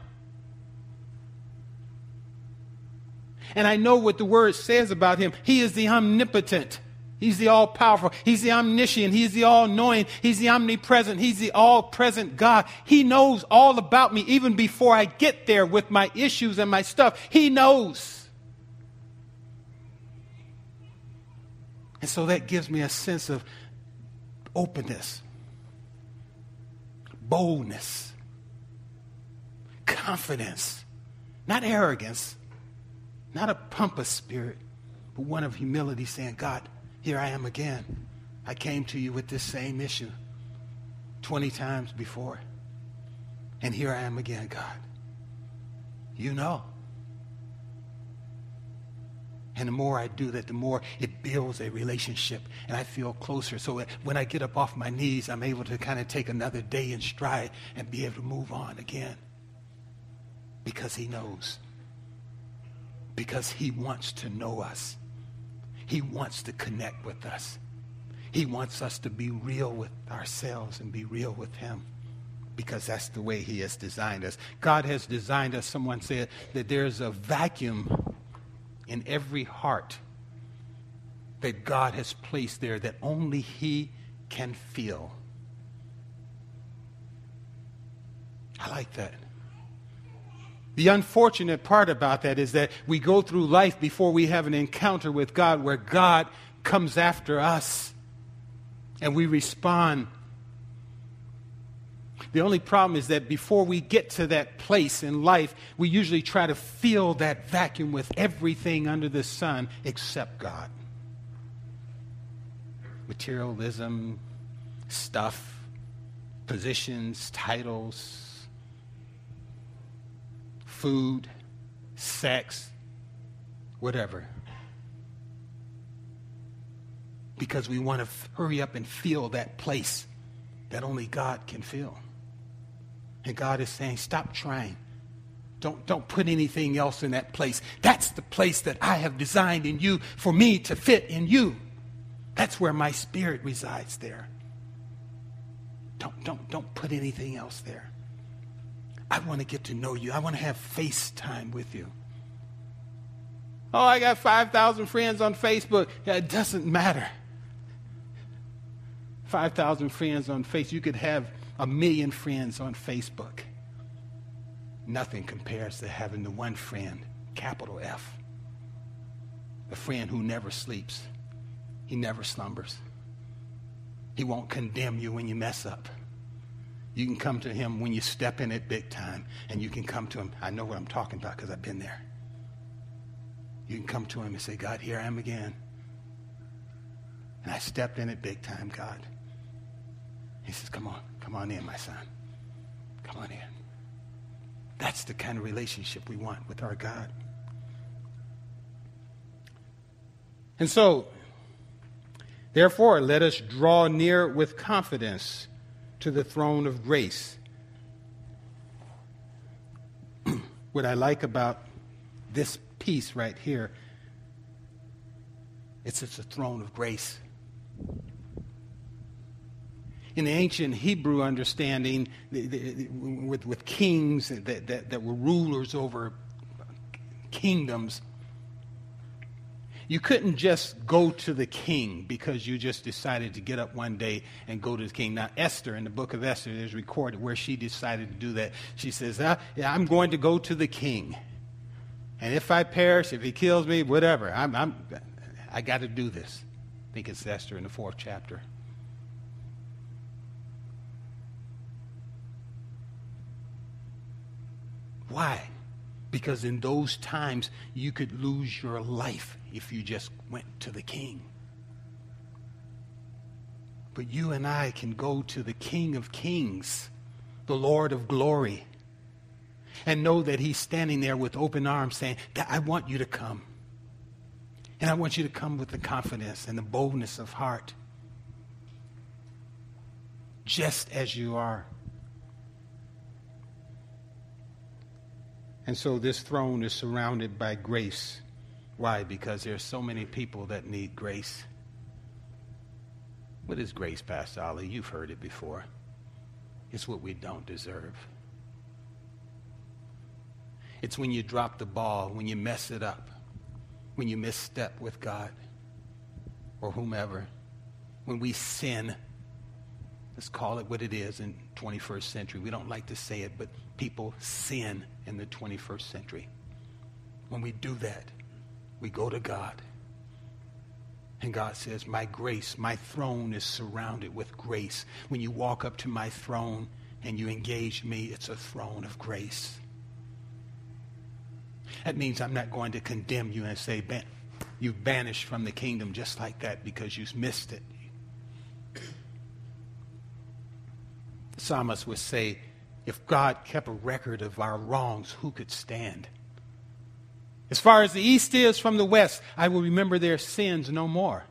And 3.55 3.67
I 3.67 3.77
know 3.77 3.97
what 3.97 4.19
the 4.19 4.25
Word 4.25 4.55
says 4.55 4.91
about 4.91 5.19
Him. 5.19 5.33
He 5.43 5.61
is 5.61 5.73
the 5.73 5.89
omnipotent. 5.89 6.81
He's 7.21 7.39
the 7.39 7.49
all 7.49 7.67
powerful. 7.67 8.13
He's 8.25 8.43
the 8.43 8.53
omniscient. 8.53 9.13
He's 9.13 9.33
the 9.33 9.45
all 9.45 9.67
knowing. 9.67 10.07
He's 10.23 10.39
the 10.39 10.51
omnipresent. 10.51 11.19
He's 11.19 11.39
the 11.39 11.51
all 11.51 11.83
present 11.83 12.37
God. 12.37 12.67
He 12.85 13.03
knows 13.03 13.45
all 13.51 13.77
about 13.79 14.15
me 14.15 14.21
even 14.23 14.55
before 14.55 14.95
I 14.95 15.07
get 15.07 15.47
there 15.47 15.67
with 15.67 15.91
my 15.91 16.11
issues 16.15 16.59
and 16.59 16.71
my 16.71 16.83
stuff. 16.83 17.21
He 17.31 17.51
knows. 17.51 18.29
And 22.01 22.09
so 22.09 22.27
that 22.27 22.47
gives 22.47 22.71
me 22.71 22.83
a 22.83 22.89
sense 22.89 23.29
of 23.29 23.45
openness, 24.55 25.21
boldness, 27.21 28.13
confidence, 29.87 30.85
not 31.49 31.65
arrogance, 31.65 32.37
not 33.35 33.51
a 33.51 33.57
pompous 33.57 34.09
spirit, 34.09 34.59
but 35.17 35.25
one 35.25 35.43
of 35.43 35.57
humility 35.57 36.05
saying, 36.05 36.37
God, 36.37 36.63
here 37.01 37.19
I 37.19 37.29
am 37.29 37.47
again. 37.47 37.85
I 38.47 38.55
came 38.55 38.85
to 38.87 38.99
you 38.99 39.13
with 39.13 39.29
this 39.29 39.43
same 39.43 39.81
issue 39.81 40.11
20 41.23 41.51
times 41.51 41.93
before. 41.93 42.41
And 43.61 43.75
here 43.75 43.93
I 43.93 44.03
am 44.03 44.19
again, 44.19 44.47
God. 44.49 44.65
You 46.17 46.33
know. 46.33 46.63
And 49.57 49.67
the 49.67 49.73
more 49.73 49.99
I 49.99 50.07
do 50.07 50.31
that, 50.31 50.47
the 50.47 50.53
more 50.53 50.83
it 51.01 51.23
builds 51.23 51.61
a 51.61 51.69
relationship 51.71 52.43
and 52.69 52.77
I 52.77 52.85
feel 52.85 53.13
closer. 53.15 53.59
So 53.59 53.85
when 54.05 54.17
I 54.17 54.25
get 54.25 54.41
up 54.41 54.57
off 54.57 54.77
my 54.77 54.89
knees, 54.89 55.29
I'm 55.29 55.43
able 55.43 55.65
to 55.65 55.77
kind 55.77 55.99
of 55.99 56.07
take 56.07 56.29
another 56.29 56.63
day 56.63 56.93
in 56.93 57.01
stride 57.01 57.51
and 57.75 57.91
be 57.91 58.05
able 58.05 58.17
to 58.17 58.23
move 58.23 58.53
on 58.53 58.79
again. 58.79 59.17
Because 60.63 60.95
he 60.95 61.09
knows. 61.09 61.59
Because 63.17 63.51
he 63.51 63.73
wants 63.73 64.13
to 64.13 64.29
know 64.31 64.61
us. 64.61 64.97
He 65.89 66.01
wants 66.01 66.45
to 66.45 66.53
connect 66.53 67.05
with 67.05 67.27
us. 67.27 67.59
He 68.31 68.47
wants 68.47 68.83
us 68.83 69.01
to 69.01 69.11
be 69.11 69.31
real 69.31 69.73
with 69.73 69.91
ourselves 70.11 70.81
and 70.81 70.93
be 70.93 71.05
real 71.05 71.33
with 71.33 71.55
him 71.57 71.83
because 72.55 72.87
that's 72.87 73.09
the 73.09 73.23
way 73.23 73.41
he 73.41 73.61
has 73.61 73.75
designed 73.77 74.25
us. 74.25 74.39
God 74.61 74.85
has 74.85 75.07
designed 75.07 75.55
us, 75.55 75.67
someone 75.67 76.01
said, 76.01 76.29
that 76.53 76.69
there's 76.69 77.01
a 77.01 77.11
vacuum 77.11 78.15
in 78.87 79.03
every 79.07 79.45
heart 79.45 79.99
that 81.41 81.65
God 81.65 81.95
has 81.95 82.13
placed 82.13 82.61
there 82.61 82.79
that 82.79 82.97
only 83.03 83.41
He 83.41 83.91
can 84.29 84.55
fill. 84.55 85.13
I 88.59 88.71
like 88.71 88.93
that. 88.95 89.15
The 90.79 90.87
unfortunate 90.87 91.65
part 91.65 91.91
about 91.91 92.23
that 92.23 92.39
is 92.39 92.53
that 92.53 92.71
we 92.87 93.01
go 93.01 93.21
through 93.21 93.47
life 93.47 93.81
before 93.81 94.13
we 94.13 94.29
have 94.29 94.47
an 94.47 94.55
encounter 94.55 95.11
with 95.11 95.35
God 95.35 95.65
where 95.65 95.77
God 95.77 96.29
comes 96.63 96.97
after 96.97 97.41
us 97.41 97.93
and 99.01 99.13
we 99.17 99.27
respond 99.27 100.07
the 102.31 102.43
only 102.43 102.61
problem 102.61 102.97
is 102.97 103.09
that 103.09 103.29
before 103.29 103.65
we 103.65 103.81
get 103.81 104.11
to 104.11 104.29
that 104.29 104.59
place 104.59 105.03
in 105.03 105.25
life, 105.25 105.53
we 105.77 105.89
usually 105.89 106.23
try 106.23 106.47
to 106.47 106.55
fill 106.55 107.15
that 107.15 107.49
vacuum 107.49 107.91
with 107.91 108.13
everything 108.17 108.87
under 108.87 109.09
the 109.09 109.25
sun 109.25 109.69
except 109.83 110.39
God. 110.39 110.71
Materialism, 113.09 114.21
stuff, 114.89 115.61
positions, 116.47 117.31
titles, 117.31 118.28
food, 120.79 121.29
sex, 121.97 122.71
whatever. 123.81 124.27
Because 127.37 127.69
we 127.69 127.79
want 127.79 128.01
to 128.01 128.09
hurry 128.35 128.63
up 128.63 128.75
and 128.75 128.87
fill 128.87 129.31
that 129.31 129.59
place 129.59 130.07
that 130.71 130.85
only 130.85 131.07
God 131.07 131.41
can 131.47 131.63
fill. 131.63 131.99
And 133.25 133.35
God 133.35 133.61
is 133.61 133.69
saying, 133.69 133.97
stop 133.97 134.33
trying. 134.33 134.77
Don't, 135.61 135.85
don't 135.87 136.07
put 136.07 136.29
anything 136.29 136.79
else 136.79 137.03
in 137.03 137.11
that 137.11 137.33
place. 137.33 137.61
That's 137.83 138.13
the 138.13 138.23
place 138.23 138.61
that 138.63 138.79
I 138.81 138.97
have 138.97 139.19
designed 139.19 139.67
in 139.67 139.81
you 139.81 139.99
for 140.17 140.33
me 140.33 140.61
to 140.61 140.77
fit 140.77 141.07
in 141.07 141.27
you. 141.27 141.57
That's 142.37 142.61
where 142.61 142.73
my 142.73 142.93
spirit 142.93 143.41
resides 143.43 143.97
there. 143.97 144.29
Don't, 145.99 146.23
don't, 146.23 146.49
don't 146.51 146.73
put 146.75 146.93
anything 146.93 147.35
else 147.35 147.61
there. 147.63 147.88
I 149.11 149.21
want 149.21 149.41
to 149.41 149.47
get 149.47 149.65
to 149.65 149.75
know 149.75 149.95
you. 149.95 150.13
I 150.13 150.19
want 150.19 150.37
to 150.37 150.43
have 150.43 150.57
face 150.57 151.11
time 151.13 151.51
with 151.51 151.75
you. 151.75 151.91
Oh, 153.73 153.81
I 153.81 153.99
got 153.99 154.19
5,000 154.19 154.87
friends 154.87 155.21
on 155.21 155.35
Facebook. 155.35 155.89
Yeah, 156.05 156.15
it 156.15 156.29
doesn't 156.29 156.65
matter. 156.67 157.07
5,000 159.25 159.91
friends 159.91 160.29
on 160.29 160.45
Facebook. 160.45 160.73
You 160.73 160.81
could 160.81 160.97
have 160.97 161.31
a 161.59 161.67
million 161.67 162.11
friends 162.11 162.61
on 162.61 162.75
Facebook. 162.75 163.41
Nothing 164.87 165.25
compares 165.25 165.81
to 165.81 165.89
having 165.89 166.23
the 166.23 166.31
one 166.31 166.55
friend, 166.55 167.01
capital 167.35 167.79
F. 167.83 168.17
A 169.71 169.77
friend 169.77 170.11
who 170.11 170.23
never 170.23 170.51
sleeps. 170.51 171.03
He 171.85 171.95
never 171.97 172.25
slumbers. 172.25 172.79
He 174.17 174.25
won't 174.25 174.49
condemn 174.49 174.99
you 174.99 175.13
when 175.13 175.29
you 175.29 175.35
mess 175.35 175.67
up. 175.67 175.89
You 176.99 177.07
can 177.07 177.15
come 177.15 177.39
to 177.41 177.55
him 177.55 177.79
when 177.79 177.93
you 177.93 178.01
step 178.01 178.41
in 178.41 178.51
it 178.51 178.69
big 178.69 178.91
time, 178.91 179.25
and 179.51 179.63
you 179.63 179.71
can 179.71 179.85
come 179.85 180.09
to 180.09 180.19
him. 180.19 180.33
I 180.43 180.51
know 180.51 180.65
what 180.65 180.77
I'm 180.77 180.89
talking 180.89 181.21
about 181.21 181.37
because 181.37 181.49
I've 181.49 181.63
been 181.63 181.79
there. 181.79 182.03
You 183.69 183.77
can 183.77 183.87
come 183.87 184.05
to 184.07 184.21
him 184.21 184.33
and 184.33 184.43
say, 184.43 184.57
God, 184.57 184.81
here 184.81 184.99
I 184.99 185.05
am 185.05 185.17
again. 185.17 185.55
And 187.45 187.53
I 187.53 187.61
stepped 187.61 188.01
in 188.01 188.09
it 188.09 188.21
big 188.21 188.43
time, 188.43 188.73
God. 188.77 188.99
He 190.43 190.51
says, 190.51 190.71
Come 190.71 190.89
on. 190.89 190.99
Come 191.21 191.37
on 191.37 191.53
in, 191.53 191.65
my 191.65 191.77
son. 191.77 192.01
Come 193.05 193.23
on 193.23 193.31
in. 193.31 193.39
That's 194.79 195.05
the 195.05 195.15
kind 195.15 195.39
of 195.39 195.45
relationship 195.45 196.09
we 196.09 196.17
want 196.17 196.49
with 196.49 196.65
our 196.65 196.75
God. 196.75 197.13
And 200.59 200.69
so, 200.69 201.07
therefore, 202.55 203.01
let 203.01 203.23
us 203.23 203.37
draw 203.37 203.87
near 203.87 204.27
with 204.27 204.57
confidence 204.57 205.47
to 206.01 206.11
the 206.11 206.25
throne 206.25 206.67
of 206.67 206.85
grace. 206.85 207.39
what 210.73 210.87
I 210.87 210.95
like 210.95 211.23
about 211.23 211.63
this 212.33 212.59
piece 212.79 213.17
right 213.17 213.37
here, 213.39 213.71
it's, 215.85 216.03
it's 216.03 216.19
a 216.19 216.23
throne 216.23 216.61
of 216.61 216.75
grace 216.75 217.19
in 220.19 220.25
the 220.25 220.33
ancient 220.33 220.75
Hebrew 220.75 221.23
understanding, 221.23 222.09
the, 222.33 222.49
the, 222.49 222.89
with, 222.89 223.47
with 223.47 223.65
kings 223.65 224.31
that, 224.31 224.67
that, 224.67 224.91
that 224.91 225.01
were 225.01 225.15
rulers 225.15 225.77
over 225.77 226.13
kingdoms, 227.31 228.03
you 229.89 229.99
couldn't 229.99 230.37
just 230.37 230.87
go 230.87 231.11
to 231.11 231.33
the 231.33 231.47
king 231.47 232.05
because 232.07 232.47
you 232.47 232.59
just 232.59 232.85
decided 232.85 233.35
to 233.35 233.41
get 233.41 233.59
up 233.59 233.75
one 233.75 233.97
day 233.97 234.23
and 234.47 234.61
go 234.61 234.77
to 234.77 234.87
the 234.87 234.93
king. 234.93 235.15
Now, 235.15 235.31
Esther, 235.37 235.75
in 235.75 235.85
the 235.85 235.91
book 235.91 236.13
of 236.13 236.23
Esther, 236.23 236.55
there's 236.55 236.75
recorded 236.75 237.23
where 237.23 237.35
she 237.35 237.57
decided 237.57 238.09
to 238.11 238.15
do 238.15 238.35
that. 238.35 238.53
She 238.77 238.91
says, 238.91 239.19
ah, 239.19 239.39
yeah, 239.57 239.73
I'm 239.73 239.87
going 239.87 240.11
to 240.11 240.19
go 240.19 240.39
to 240.39 240.55
the 240.55 240.67
king. 240.67 241.17
And 242.21 242.35
if 242.35 242.51
I 242.51 242.65
perish, 242.65 243.15
if 243.15 243.23
he 243.23 243.33
kills 243.33 243.67
me, 243.67 243.83
whatever, 243.83 244.31
I'm, 244.31 244.55
I'm, 244.55 244.77
I 245.51 245.63
got 245.63 245.81
to 245.81 245.89
do 245.89 246.11
this. 246.11 246.45
I 246.91 246.95
think 246.95 247.09
it's 247.09 247.27
Esther 247.27 247.57
in 247.57 247.63
the 247.63 247.71
fourth 247.71 247.95
chapter. 247.97 248.43
Why? 255.09 255.49
Because 256.11 256.45
in 256.45 256.61
those 256.61 256.97
times, 256.97 257.51
you 257.75 257.93
could 257.93 258.23
lose 258.23 258.63
your 258.63 258.81
life 258.81 259.37
if 259.53 259.73
you 259.73 259.83
just 259.83 260.11
went 260.31 260.47
to 260.61 260.71
the 260.71 260.83
king. 260.83 261.23
But 263.95 264.13
you 264.13 264.33
and 264.33 264.47
I 264.47 264.71
can 264.71 264.93
go 264.93 265.23
to 265.23 265.43
the 265.43 265.53
King 265.53 265.97
of 265.97 266.13
Kings, 266.13 266.89
the 267.47 267.57
Lord 267.57 267.91
of 267.91 268.07
glory, 268.07 268.65
and 269.85 270.03
know 270.03 270.23
that 270.23 270.39
he's 270.39 270.57
standing 270.57 271.01
there 271.01 271.17
with 271.17 271.37
open 271.37 271.67
arms 271.67 271.97
saying, 271.97 272.17
I 272.49 272.61
want 272.61 272.89
you 272.89 272.99
to 272.99 273.05
come. 273.05 273.43
And 274.81 274.89
I 274.89 274.95
want 274.95 275.17
you 275.17 275.25
to 275.25 275.29
come 275.29 275.59
with 275.59 275.71
the 275.71 275.79
confidence 275.79 276.47
and 276.47 276.57
the 276.57 276.63
boldness 276.63 277.19
of 277.19 277.33
heart, 277.33 277.75
just 280.45 280.93
as 280.93 281.17
you 281.17 281.37
are. 281.37 281.67
And 285.69 285.77
so 285.77 285.99
this 285.99 286.21
throne 286.21 286.63
is 286.63 286.73
surrounded 286.73 287.39
by 287.39 287.55
grace. 287.55 288.23
Why? 288.79 289.05
Because 289.05 289.45
there 289.45 289.55
are 289.55 289.59
so 289.59 289.83
many 289.83 290.07
people 290.07 290.47
that 290.47 290.67
need 290.67 290.97
grace. 290.97 291.45
What 293.45 293.59
is 293.59 293.75
grace, 293.75 294.01
Pastor 294.01 294.41
Ali? 294.41 294.67
You've 294.67 294.89
heard 294.89 295.11
it 295.11 295.21
before. 295.21 295.67
It's 296.73 296.89
what 296.89 297.03
we 297.03 297.13
don't 297.13 297.45
deserve. 297.45 297.93
It's 300.81 300.97
when 300.97 301.11
you 301.11 301.23
drop 301.23 301.59
the 301.59 301.67
ball, 301.67 302.09
when 302.15 302.27
you 302.27 302.37
mess 302.37 302.71
it 302.71 302.83
up, 302.83 303.11
when 303.97 304.09
you 304.09 304.17
misstep 304.17 304.81
with 304.81 304.99
God 305.01 305.33
or 306.63 306.73
whomever, 306.73 307.29
when 308.07 308.19
we 308.21 308.33
sin. 308.33 308.97
Let's 310.17 310.31
call 310.31 310.61
it 310.61 310.71
what 310.71 310.81
it 310.81 310.95
is 310.95 311.21
in 311.21 311.35
21st 311.57 312.05
century. 312.05 312.41
We 312.41 312.49
don't 312.49 312.71
like 312.71 312.87
to 312.87 312.97
say 312.97 313.21
it, 313.21 313.33
but 313.37 313.51
people 313.79 314.13
sin 314.19 314.85
in 315.07 315.17
the 315.17 315.25
21st 315.27 315.81
century. 315.81 316.29
When 317.31 317.41
we 317.41 317.53
do 317.53 317.75
that, 317.77 318.05
we 318.81 318.91
go 318.91 319.09
to 319.09 319.21
God. 319.21 319.55
And 321.23 321.33
God 321.33 321.57
says, 321.57 321.87
My 321.87 322.05
grace, 322.05 322.59
my 322.59 322.77
throne 322.77 323.33
is 323.33 323.45
surrounded 323.45 324.15
with 324.15 324.37
grace. 324.37 324.85
When 325.09 325.21
you 325.21 325.31
walk 325.31 325.65
up 325.65 325.77
to 325.79 325.89
my 325.89 326.11
throne 326.11 326.69
and 327.03 327.19
you 327.19 327.29
engage 327.29 327.83
me, 327.85 328.07
it's 328.07 328.29
a 328.29 328.37
throne 328.37 328.85
of 328.85 328.99
grace. 328.99 329.57
That 331.85 331.97
means 331.97 332.21
I'm 332.21 332.35
not 332.35 332.51
going 332.51 332.73
to 332.73 332.81
condemn 332.81 333.33
you 333.33 333.45
and 333.45 333.57
say, 333.57 333.83
You've 334.61 334.83
banished 334.85 335.25
from 335.25 335.45
the 335.45 335.53
kingdom 335.53 335.93
just 335.93 336.21
like 336.21 336.41
that 336.41 336.65
because 336.65 336.97
you've 336.97 337.15
missed 337.15 337.53
it. 337.53 337.63
The 341.33 341.41
psalmist 341.41 341.87
would 341.87 341.99
say, 341.99 342.39
if 342.89 343.07
God 343.07 343.45
kept 343.45 343.69
a 343.69 343.73
record 343.73 344.23
of 344.23 344.41
our 344.41 344.57
wrongs, 344.57 345.13
who 345.21 345.31
could 345.31 345.51
stand? 345.51 346.09
As 347.51 347.61
far 347.61 347.83
as 347.83 347.93
the 347.93 348.01
east 348.01 348.35
is 348.35 348.59
from 348.59 348.79
the 348.79 348.85
west, 348.85 349.21
I 349.37 349.49
will 349.49 349.61
remember 349.61 349.99
their 349.99 350.17
sins 350.17 350.71
no 350.71 350.89
more. 350.89 351.25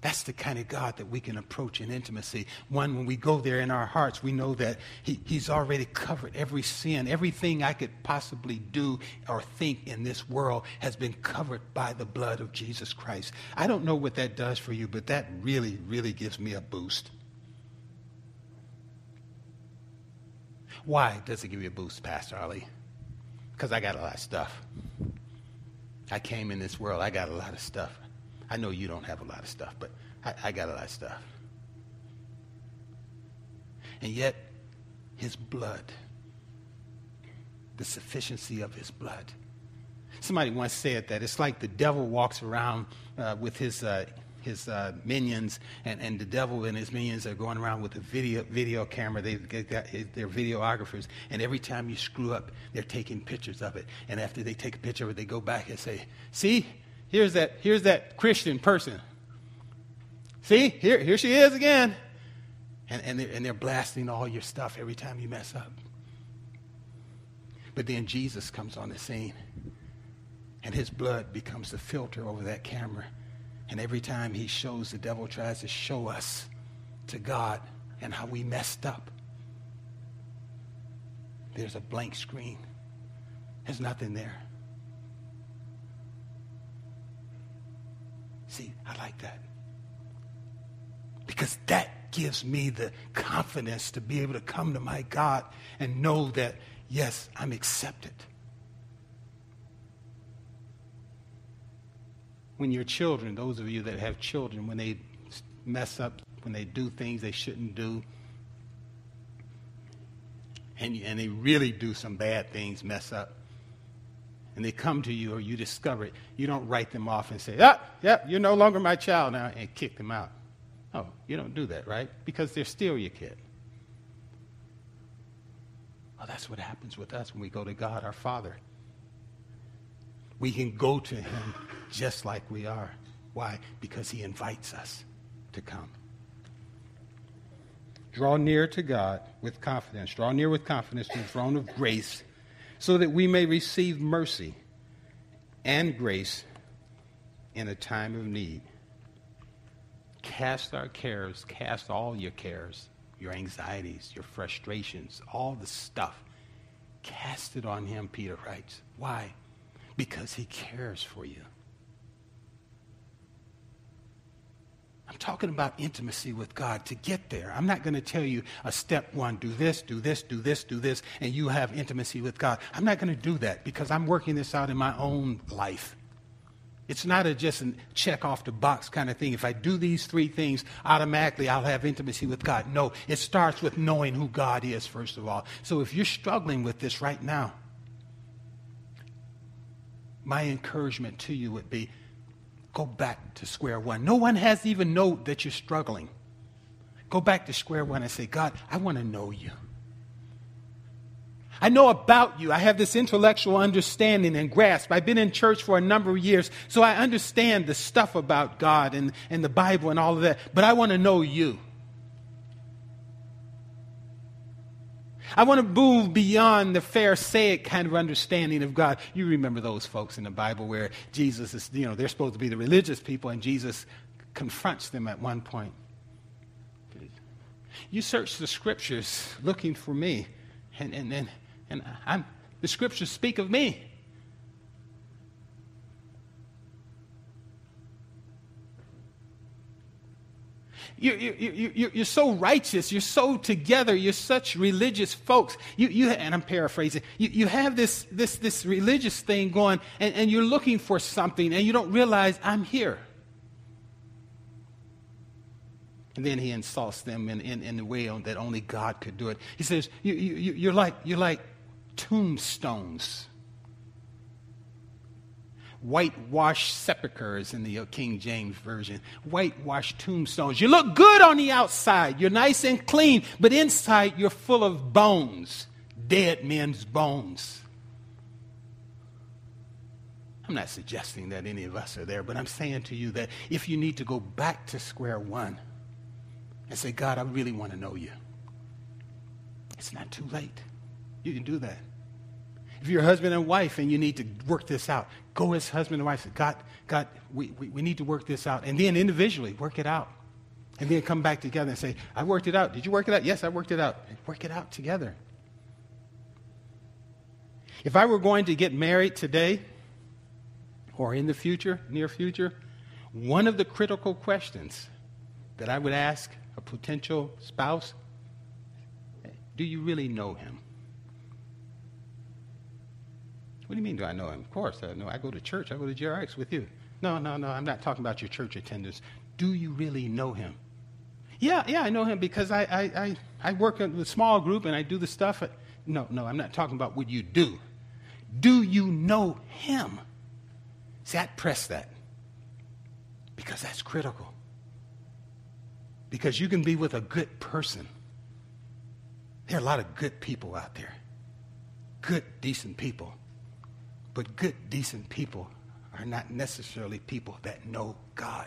That's 0.00 0.24
the 0.24 0.32
kind 0.32 0.58
of 0.58 0.66
God 0.66 0.96
that 0.96 1.06
we 1.06 1.20
can 1.20 1.38
approach 1.38 1.80
in 1.80 1.92
intimacy. 1.92 2.46
One, 2.68 2.96
when 2.96 3.06
we 3.06 3.16
go 3.16 3.38
there 3.38 3.60
in 3.60 3.70
our 3.70 3.86
hearts, 3.86 4.22
we 4.22 4.32
know 4.32 4.54
that 4.56 4.78
he, 5.04 5.20
He's 5.24 5.48
already 5.48 5.84
covered 5.84 6.34
every 6.34 6.62
sin. 6.62 7.06
Everything 7.08 7.62
I 7.62 7.72
could 7.72 7.90
possibly 8.02 8.56
do 8.56 8.98
or 9.28 9.42
think 9.42 9.86
in 9.86 10.02
this 10.02 10.28
world 10.28 10.64
has 10.80 10.96
been 10.96 11.12
covered 11.14 11.60
by 11.72 11.92
the 11.92 12.04
blood 12.04 12.40
of 12.40 12.52
Jesus 12.52 12.92
Christ. 12.92 13.32
I 13.56 13.68
don't 13.68 13.84
know 13.84 13.94
what 13.94 14.16
that 14.16 14.36
does 14.36 14.58
for 14.58 14.72
you, 14.72 14.88
but 14.88 15.06
that 15.06 15.26
really, 15.40 15.78
really 15.86 16.12
gives 16.12 16.38
me 16.38 16.54
a 16.54 16.60
boost. 16.60 17.10
Why 20.86 21.20
does 21.24 21.42
it 21.42 21.48
give 21.48 21.60
you 21.60 21.66
a 21.66 21.70
boost, 21.70 22.04
Pastor 22.04 22.36
Ali? 22.36 22.64
Because 23.52 23.72
I 23.72 23.80
got 23.80 23.96
a 23.96 24.00
lot 24.00 24.14
of 24.14 24.20
stuff. 24.20 24.62
I 26.12 26.20
came 26.20 26.52
in 26.52 26.60
this 26.60 26.78
world, 26.78 27.02
I 27.02 27.10
got 27.10 27.28
a 27.28 27.32
lot 27.32 27.52
of 27.52 27.58
stuff. 27.58 27.98
I 28.48 28.56
know 28.56 28.70
you 28.70 28.86
don't 28.86 29.04
have 29.04 29.20
a 29.20 29.24
lot 29.24 29.40
of 29.40 29.48
stuff, 29.48 29.74
but 29.80 29.90
I, 30.24 30.34
I 30.44 30.52
got 30.52 30.68
a 30.68 30.72
lot 30.72 30.84
of 30.84 30.90
stuff. 30.90 31.20
And 34.00 34.12
yet, 34.12 34.36
his 35.16 35.34
blood, 35.34 35.82
the 37.76 37.84
sufficiency 37.84 38.60
of 38.60 38.72
his 38.72 38.92
blood. 38.92 39.24
Somebody 40.20 40.52
once 40.52 40.72
said 40.72 41.08
that 41.08 41.20
it's 41.20 41.40
like 41.40 41.58
the 41.58 41.68
devil 41.68 42.06
walks 42.06 42.44
around 42.44 42.86
uh, 43.18 43.34
with 43.40 43.56
his, 43.56 43.82
uh, 43.82 44.04
his 44.46 44.68
uh, 44.68 44.92
minions, 45.04 45.60
and, 45.84 46.00
and 46.00 46.18
the 46.18 46.24
devil 46.24 46.64
and 46.64 46.78
his 46.78 46.92
minions 46.92 47.26
are 47.26 47.34
going 47.34 47.58
around 47.58 47.82
with 47.82 47.94
a 47.96 48.00
video, 48.00 48.44
video 48.44 48.86
camera. 48.86 49.20
They've 49.20 49.46
got, 49.46 49.86
they're 50.14 50.28
videographers, 50.28 51.08
and 51.30 51.42
every 51.42 51.58
time 51.58 51.90
you 51.90 51.96
screw 51.96 52.32
up, 52.32 52.52
they're 52.72 52.82
taking 52.82 53.20
pictures 53.20 53.60
of 53.60 53.76
it. 53.76 53.84
And 54.08 54.18
after 54.18 54.42
they 54.42 54.54
take 54.54 54.76
a 54.76 54.78
picture 54.78 55.04
of 55.04 55.10
it, 55.10 55.16
they 55.16 55.24
go 55.24 55.40
back 55.40 55.68
and 55.68 55.78
say, 55.78 56.06
See, 56.30 56.64
here's 57.08 57.34
that, 57.34 57.56
here's 57.60 57.82
that 57.82 58.16
Christian 58.16 58.58
person. 58.58 59.00
See, 60.42 60.68
here, 60.68 60.98
here 60.98 61.18
she 61.18 61.34
is 61.34 61.52
again. 61.52 61.94
And, 62.88 63.02
and, 63.02 63.18
they're, 63.18 63.30
and 63.34 63.44
they're 63.44 63.52
blasting 63.52 64.08
all 64.08 64.28
your 64.28 64.42
stuff 64.42 64.78
every 64.78 64.94
time 64.94 65.18
you 65.18 65.28
mess 65.28 65.54
up. 65.56 65.72
But 67.74 67.86
then 67.86 68.06
Jesus 68.06 68.48
comes 68.50 68.76
on 68.76 68.88
the 68.90 68.98
scene, 68.98 69.34
and 70.62 70.72
his 70.72 70.88
blood 70.88 71.32
becomes 71.32 71.72
the 71.72 71.78
filter 71.78 72.26
over 72.26 72.44
that 72.44 72.62
camera. 72.62 73.04
And 73.68 73.80
every 73.80 74.00
time 74.00 74.32
he 74.32 74.46
shows, 74.46 74.90
the 74.90 74.98
devil 74.98 75.26
tries 75.26 75.60
to 75.60 75.68
show 75.68 76.08
us 76.08 76.48
to 77.08 77.18
God 77.18 77.60
and 78.00 78.12
how 78.12 78.26
we 78.26 78.44
messed 78.44 78.86
up. 78.86 79.10
There's 81.54 81.74
a 81.74 81.80
blank 81.80 82.14
screen. 82.14 82.58
There's 83.64 83.80
nothing 83.80 84.14
there. 84.14 84.34
See, 88.48 88.72
I 88.86 88.96
like 88.98 89.18
that. 89.18 89.42
Because 91.26 91.58
that 91.66 92.12
gives 92.12 92.44
me 92.44 92.70
the 92.70 92.92
confidence 93.12 93.90
to 93.92 94.00
be 94.00 94.20
able 94.20 94.34
to 94.34 94.40
come 94.40 94.74
to 94.74 94.80
my 94.80 95.02
God 95.02 95.44
and 95.80 96.00
know 96.00 96.30
that, 96.32 96.54
yes, 96.88 97.28
I'm 97.36 97.52
accepted. 97.52 98.12
When 102.56 102.72
your 102.72 102.84
children, 102.84 103.34
those 103.34 103.58
of 103.58 103.68
you 103.68 103.82
that 103.82 103.98
have 103.98 104.18
children, 104.18 104.66
when 104.66 104.76
they 104.76 104.98
mess 105.64 106.00
up, 106.00 106.22
when 106.42 106.52
they 106.52 106.64
do 106.64 106.90
things 106.90 107.20
they 107.20 107.32
shouldn't 107.32 107.74
do, 107.74 108.02
and, 110.78 111.00
and 111.02 111.18
they 111.18 111.28
really 111.28 111.72
do 111.72 111.94
some 111.94 112.16
bad 112.16 112.50
things, 112.50 112.84
mess 112.84 113.12
up, 113.12 113.32
and 114.54 114.64
they 114.64 114.72
come 114.72 115.02
to 115.02 115.12
you 115.12 115.34
or 115.34 115.40
you 115.40 115.56
discover 115.56 116.04
it, 116.04 116.14
you 116.36 116.46
don't 116.46 116.66
write 116.66 116.90
them 116.90 117.08
off 117.08 117.30
and 117.30 117.40
say, 117.40 117.58
ah, 117.60 117.78
yeah, 118.02 118.20
you're 118.26 118.40
no 118.40 118.54
longer 118.54 118.80
my 118.80 118.96
child 118.96 119.32
now, 119.32 119.50
and 119.54 119.74
kick 119.74 119.96
them 119.96 120.10
out. 120.10 120.30
No, 120.94 121.08
you 121.26 121.36
don't 121.36 121.54
do 121.54 121.66
that, 121.66 121.86
right? 121.86 122.08
Because 122.24 122.52
they're 122.52 122.64
still 122.64 122.96
your 122.96 123.10
kid. 123.10 123.36
Well, 126.16 126.26
that's 126.26 126.48
what 126.48 126.58
happens 126.58 126.96
with 126.96 127.12
us 127.12 127.34
when 127.34 127.42
we 127.42 127.50
go 127.50 127.64
to 127.64 127.74
God, 127.74 128.02
our 128.02 128.12
Father. 128.12 128.56
We 130.38 130.52
can 130.52 130.76
go 130.76 130.98
to 131.00 131.14
Him 131.14 131.54
just 131.90 132.24
like 132.24 132.50
we 132.50 132.66
are. 132.66 132.90
Why? 133.32 133.58
Because 133.80 134.10
He 134.10 134.22
invites 134.22 134.74
us 134.74 135.04
to 135.52 135.60
come. 135.60 135.90
Draw 138.12 138.38
near 138.38 138.66
to 138.68 138.82
God 138.82 139.20
with 139.42 139.60
confidence. 139.60 140.14
Draw 140.14 140.32
near 140.32 140.48
with 140.48 140.64
confidence 140.64 141.08
to 141.08 141.18
the 141.18 141.24
throne 141.24 141.56
of 141.56 141.66
grace 141.74 142.22
so 142.78 142.98
that 142.98 143.10
we 143.10 143.26
may 143.26 143.46
receive 143.46 144.00
mercy 144.00 144.54
and 145.64 145.98
grace 145.98 146.44
in 147.54 147.68
a 147.68 147.74
time 147.74 148.14
of 148.14 148.26
need. 148.26 148.62
Cast 150.22 150.74
our 150.74 150.88
cares, 150.88 151.44
cast 151.46 151.90
all 151.90 152.16
your 152.16 152.30
cares, 152.32 152.88
your 153.18 153.32
anxieties, 153.32 154.12
your 154.14 154.24
frustrations, 154.24 155.20
all 155.32 155.54
the 155.54 155.66
stuff. 155.66 156.22
Cast 157.02 157.56
it 157.56 157.64
on 157.64 157.86
him, 157.86 158.08
Peter 158.08 158.38
writes. 158.46 158.82
Why? 158.96 159.32
Because 159.96 160.34
he 160.34 160.44
cares 160.44 161.02
for 161.02 161.24
you. 161.24 161.42
I'm 165.08 165.16
talking 165.18 165.50
about 165.50 165.74
intimacy 165.78 166.32
with 166.32 166.54
God 166.54 166.84
to 166.86 166.94
get 166.94 167.30
there. 167.30 167.52
I'm 167.56 167.66
not 167.66 167.82
going 167.82 167.94
to 167.94 168.00
tell 168.00 168.24
you 168.24 168.42
a 168.64 168.72
step 168.72 169.14
one, 169.14 169.36
do 169.36 169.48
this, 169.48 169.80
do 169.80 170.00
this, 170.00 170.22
do 170.22 170.40
this, 170.40 170.64
do 170.64 170.80
this, 170.80 171.02
and 171.20 171.32
you 171.32 171.48
have 171.48 171.76
intimacy 171.78 172.20
with 172.20 172.38
God. 172.38 172.58
I'm 172.74 172.84
not 172.84 172.98
going 172.98 173.14
to 173.14 173.20
do 173.20 173.38
that 173.38 173.64
because 173.64 173.90
I'm 173.90 174.06
working 174.06 174.34
this 174.34 174.54
out 174.54 174.68
in 174.68 174.76
my 174.76 174.96
own 174.98 175.40
life. 175.50 175.96
It's 176.88 177.04
not 177.04 177.26
a 177.26 177.34
just 177.34 177.62
a 177.62 177.72
check 177.94 178.24
off 178.24 178.44
the 178.44 178.52
box 178.52 178.88
kind 178.88 179.08
of 179.08 179.16
thing. 179.16 179.32
If 179.32 179.44
I 179.44 179.52
do 179.52 179.76
these 179.76 180.06
three 180.06 180.28
things, 180.28 180.64
automatically 180.84 181.48
I'll 181.48 181.62
have 181.62 181.84
intimacy 181.84 182.26
with 182.26 182.44
God. 182.44 182.72
No, 182.72 182.92
it 183.08 183.16
starts 183.16 183.62
with 183.62 183.78
knowing 183.78 184.14
who 184.14 184.28
God 184.28 184.64
is, 184.64 184.86
first 184.86 185.16
of 185.16 185.26
all. 185.26 185.46
So 185.62 185.80
if 185.80 185.94
you're 185.94 186.04
struggling 186.04 186.62
with 186.62 186.78
this 186.78 187.00
right 187.00 187.20
now, 187.22 187.54
my 190.26 190.42
encouragement 190.44 191.20
to 191.20 191.32
you 191.32 191.52
would 191.52 191.70
be 191.70 191.88
go 192.74 192.84
back 192.84 193.34
to 193.36 193.46
square 193.46 193.78
one. 193.78 194.04
No 194.04 194.16
one 194.16 194.34
has 194.34 194.66
even 194.66 194.92
know 194.92 195.18
that 195.24 195.44
you're 195.44 195.52
struggling. 195.52 196.10
Go 197.08 197.20
back 197.20 197.46
to 197.46 197.52
square 197.52 197.84
one 197.84 198.02
and 198.02 198.10
say, 198.10 198.26
God, 198.26 198.52
I 198.68 198.78
want 198.78 198.98
to 198.98 199.04
know 199.04 199.30
you. 199.30 199.52
I 201.60 201.68
know 201.68 201.88
about 201.88 202.40
you. 202.40 202.52
I 202.52 202.58
have 202.58 202.76
this 202.76 202.96
intellectual 202.96 203.56
understanding 203.56 204.36
and 204.36 204.50
grasp. 204.50 204.90
I've 204.90 205.06
been 205.06 205.16
in 205.16 205.30
church 205.30 205.62
for 205.62 205.78
a 205.78 205.80
number 205.80 206.10
of 206.10 206.18
years, 206.18 206.50
so 206.68 206.82
I 206.82 206.96
understand 206.96 207.66
the 207.66 207.74
stuff 207.74 208.16
about 208.16 208.58
God 208.58 208.94
and, 208.94 209.12
and 209.30 209.44
the 209.44 209.48
Bible 209.48 209.90
and 209.90 209.98
all 209.98 210.14
of 210.14 210.22
that, 210.22 210.38
but 210.52 210.64
I 210.64 210.74
want 210.74 210.90
to 210.90 210.98
know 210.98 211.22
you. 211.22 211.58
I 215.36 215.44
want 215.44 215.58
to 215.58 215.62
move 215.62 216.14
beyond 216.14 216.74
the 216.74 216.80
Pharisaic 216.80 217.64
kind 217.64 217.86
of 217.86 217.94
understanding 217.94 218.62
of 218.62 218.72
God. 218.72 218.98
You 219.12 219.26
remember 219.26 219.60
those 219.60 219.84
folks 219.84 220.16
in 220.16 220.24
the 220.24 220.30
Bible 220.30 220.66
where 220.66 220.90
Jesus 221.12 221.52
is, 221.52 221.68
you 221.72 221.86
know, 221.86 221.94
they're 221.94 222.08
supposed 222.08 222.32
to 222.32 222.38
be 222.38 222.48
the 222.48 222.56
religious 222.56 223.00
people, 223.00 223.28
and 223.30 223.42
Jesus 223.42 223.84
confronts 224.32 224.88
them 224.88 225.06
at 225.08 225.20
one 225.20 225.42
point. 225.42 225.72
You 227.90 228.00
search 228.02 228.38
the 228.38 228.46
scriptures 228.46 229.28
looking 229.42 229.74
for 229.74 229.92
me, 229.92 230.26
and, 230.78 230.94
and, 230.94 231.12
and, 231.12 231.28
and 231.68 231.82
I'm, 232.06 232.24
the 232.62 232.68
scriptures 232.68 233.10
speak 233.10 233.38
of 233.38 233.50
me. 233.50 233.82
You're, 240.98 241.16
you're, 241.16 241.52
you're, 241.52 241.90
you're 241.90 242.04
so 242.06 242.32
righteous. 242.32 242.90
You're 242.90 243.02
so 243.02 243.36
together. 243.36 243.94
You're 243.94 244.14
such 244.14 244.56
religious 244.56 245.12
folks. 245.12 245.58
You, 245.76 245.88
you, 245.88 246.10
and 246.10 246.34
I'm 246.34 246.42
paraphrasing. 246.42 247.02
You, 247.18 247.28
you 247.28 247.46
have 247.46 247.76
this, 247.76 248.06
this, 248.10 248.36
this 248.36 248.64
religious 248.64 249.20
thing 249.20 249.50
going, 249.50 249.80
and, 250.00 250.14
and 250.14 250.30
you're 250.30 250.42
looking 250.44 250.78
for 250.78 250.98
something, 250.98 251.52
and 251.52 251.66
you 251.66 251.72
don't 251.72 251.92
realize 251.92 252.38
I'm 252.42 252.64
here. 252.64 252.98
And 256.16 256.24
then 256.24 256.38
he 256.38 256.50
insults 256.50 257.02
them 257.02 257.28
in, 257.28 257.42
in, 257.42 257.62
in 257.62 257.76
the 257.76 257.84
way 257.84 258.06
that 258.06 258.38
only 258.38 258.62
God 258.62 259.02
could 259.02 259.18
do 259.18 259.28
it. 259.28 259.36
He 259.58 259.64
says, 259.64 259.90
you, 260.02 260.14
you, 260.14 260.52
you're, 260.54 260.72
like, 260.72 260.94
you're 261.04 261.18
like 261.18 261.40
tombstones 261.96 263.26
whitewashed 265.82 266.74
sepulchres 266.74 267.54
in 267.54 267.62
the 267.64 267.84
King 267.86 268.18
James 268.18 268.56
Version, 268.56 269.00
whitewashed 269.24 269.98
tombstones. 269.98 270.60
You 270.60 270.68
look 270.68 270.94
good 270.94 271.22
on 271.22 271.36
the 271.36 271.52
outside, 271.52 272.20
you're 272.20 272.30
nice 272.30 272.64
and 272.64 272.84
clean, 272.86 273.22
but 273.38 273.52
inside 273.52 274.14
you're 274.18 274.30
full 274.30 274.64
of 274.64 274.92
bones, 274.92 275.66
dead 276.06 276.44
men's 276.44 276.84
bones. 276.84 277.60
I'm 280.48 280.54
not 280.54 280.68
suggesting 280.68 281.30
that 281.30 281.46
any 281.46 281.64
of 281.64 281.74
us 281.74 281.98
are 281.98 282.04
there, 282.04 282.22
but 282.22 282.36
I'm 282.36 282.46
saying 282.46 282.82
to 282.82 282.94
you 282.94 283.10
that 283.12 283.30
if 283.50 283.68
you 283.68 283.76
need 283.76 283.96
to 283.96 284.04
go 284.04 284.20
back 284.20 284.66
to 284.66 284.78
square 284.78 285.18
one 285.18 285.58
and 286.70 286.78
say, 286.78 286.92
God, 286.92 287.18
I 287.18 287.22
really 287.22 287.52
want 287.52 287.72
to 287.72 287.78
know 287.78 287.96
you, 287.96 288.12
it's 289.76 289.92
not 289.92 290.10
too 290.10 290.24
late. 290.32 290.60
You 291.24 291.32
can 291.34 291.42
do 291.42 291.58
that. 291.58 291.78
If 292.86 292.90
you're 292.90 293.02
husband 293.02 293.34
and 293.34 293.48
wife 293.48 293.78
and 293.78 293.90
you 293.90 293.98
need 293.98 294.18
to 294.18 294.26
work 294.46 294.68
this 294.68 294.88
out, 294.88 295.08
go 295.34 295.54
as 295.54 295.68
husband 295.68 295.98
and 295.98 296.06
wife. 296.06 296.24
God, 296.36 296.54
God, 296.86 297.08
we, 297.34 297.48
we, 297.58 297.68
we 297.68 297.82
need 297.82 297.98
to 297.98 298.04
work 298.04 298.28
this 298.28 298.46
out. 298.46 298.62
And 298.64 298.78
then 298.78 298.96
individually, 298.96 299.54
work 299.54 299.80
it 299.80 299.86
out. 299.86 300.08
And 300.78 300.88
then 300.88 301.02
come 301.02 301.20
back 301.20 301.40
together 301.40 301.70
and 301.70 301.76
say, 301.76 301.96
I 302.14 302.22
worked 302.22 302.46
it 302.46 302.54
out. 302.54 302.74
Did 302.74 302.86
you 302.86 302.92
work 302.92 303.08
it 303.08 303.14
out? 303.14 303.24
Yes, 303.24 303.42
I 303.42 303.48
worked 303.48 303.72
it 303.72 303.80
out. 303.80 303.96
Work 304.28 304.44
it 304.44 304.52
out 304.52 304.70
together. 304.70 305.16
If 307.82 307.96
I 307.96 308.06
were 308.06 308.20
going 308.20 308.44
to 308.44 308.54
get 308.54 308.72
married 308.72 309.16
today 309.16 309.62
or 310.96 311.12
in 311.12 311.26
the 311.26 311.34
future, 311.34 311.80
near 311.90 312.06
future, 312.06 312.52
one 313.12 313.48
of 313.48 313.56
the 313.56 313.64
critical 313.64 314.14
questions 314.14 314.88
that 315.56 315.68
I 315.68 315.80
would 315.80 315.92
ask 315.92 316.30
a 316.56 316.60
potential 316.60 317.32
spouse 317.40 317.94
do 319.56 319.64
you 319.64 319.80
really 319.80 320.06
know 320.06 320.34
him? 320.34 320.60
What 323.66 323.74
do 323.74 323.76
you 323.76 323.82
mean, 323.82 323.96
do 323.96 324.04
I 324.04 324.12
know 324.12 324.28
him? 324.28 324.40
Of 324.40 324.50
course, 324.50 324.80
I 324.82 324.94
know. 324.94 325.08
I 325.08 325.18
go 325.18 325.30
to 325.30 325.40
church. 325.40 325.72
I 325.72 325.76
go 325.76 325.86
to 325.86 325.94
GRX 325.94 326.36
with 326.36 326.52
you. 326.52 326.66
No, 327.02 327.18
no, 327.18 327.36
no. 327.36 327.48
I'm 327.48 327.64
not 327.64 327.82
talking 327.82 328.02
about 328.02 328.22
your 328.22 328.28
church 328.28 328.56
attendance. 328.56 329.02
Do 329.36 329.52
you 329.52 329.72
really 329.72 330.08
know 330.08 330.32
him? 330.32 330.54
Yeah, 331.38 331.64
yeah, 331.66 331.82
I 331.82 331.90
know 331.90 332.04
him 332.04 332.18
because 332.18 332.50
I, 332.50 332.62
I, 332.62 332.80
I, 332.80 333.16
I 333.42 333.52
work 333.52 333.80
in 333.80 333.94
a 334.00 334.04
small 334.04 334.40
group 334.40 334.64
and 334.64 334.74
I 334.74 334.82
do 334.82 334.98
the 334.98 335.06
stuff. 335.06 335.42
At, 335.42 335.50
no, 335.86 336.06
no, 336.10 336.24
I'm 336.24 336.36
not 336.36 336.52
talking 336.52 336.76
about 336.76 336.96
what 336.96 337.10
you 337.10 337.22
do. 337.22 337.58
Do 338.40 338.62
you 338.62 338.86
know 338.86 339.38
him? 339.48 340.00
See, 341.04 341.18
I'd 341.18 341.36
press 341.36 341.66
that 341.66 341.90
because 343.36 343.62
that's 343.62 343.82
critical. 343.82 344.32
Because 346.08 346.40
you 346.40 346.48
can 346.48 346.62
be 346.62 346.76
with 346.76 346.94
a 346.94 347.00
good 347.00 347.38
person. 347.40 347.86
There 349.46 349.58
are 349.58 349.60
a 349.60 349.64
lot 349.64 349.78
of 349.78 349.94
good 349.94 350.20
people 350.20 350.56
out 350.56 350.74
there, 350.74 350.94
good, 352.00 352.24
decent 352.40 352.76
people. 352.76 353.12
But 354.16 354.34
good, 354.34 354.54
decent 354.70 355.10
people 355.10 355.46
are 355.98 356.06
not 356.06 356.30
necessarily 356.30 357.00
people 357.00 357.36
that 357.42 357.66
know 357.66 357.96
God. 358.14 358.46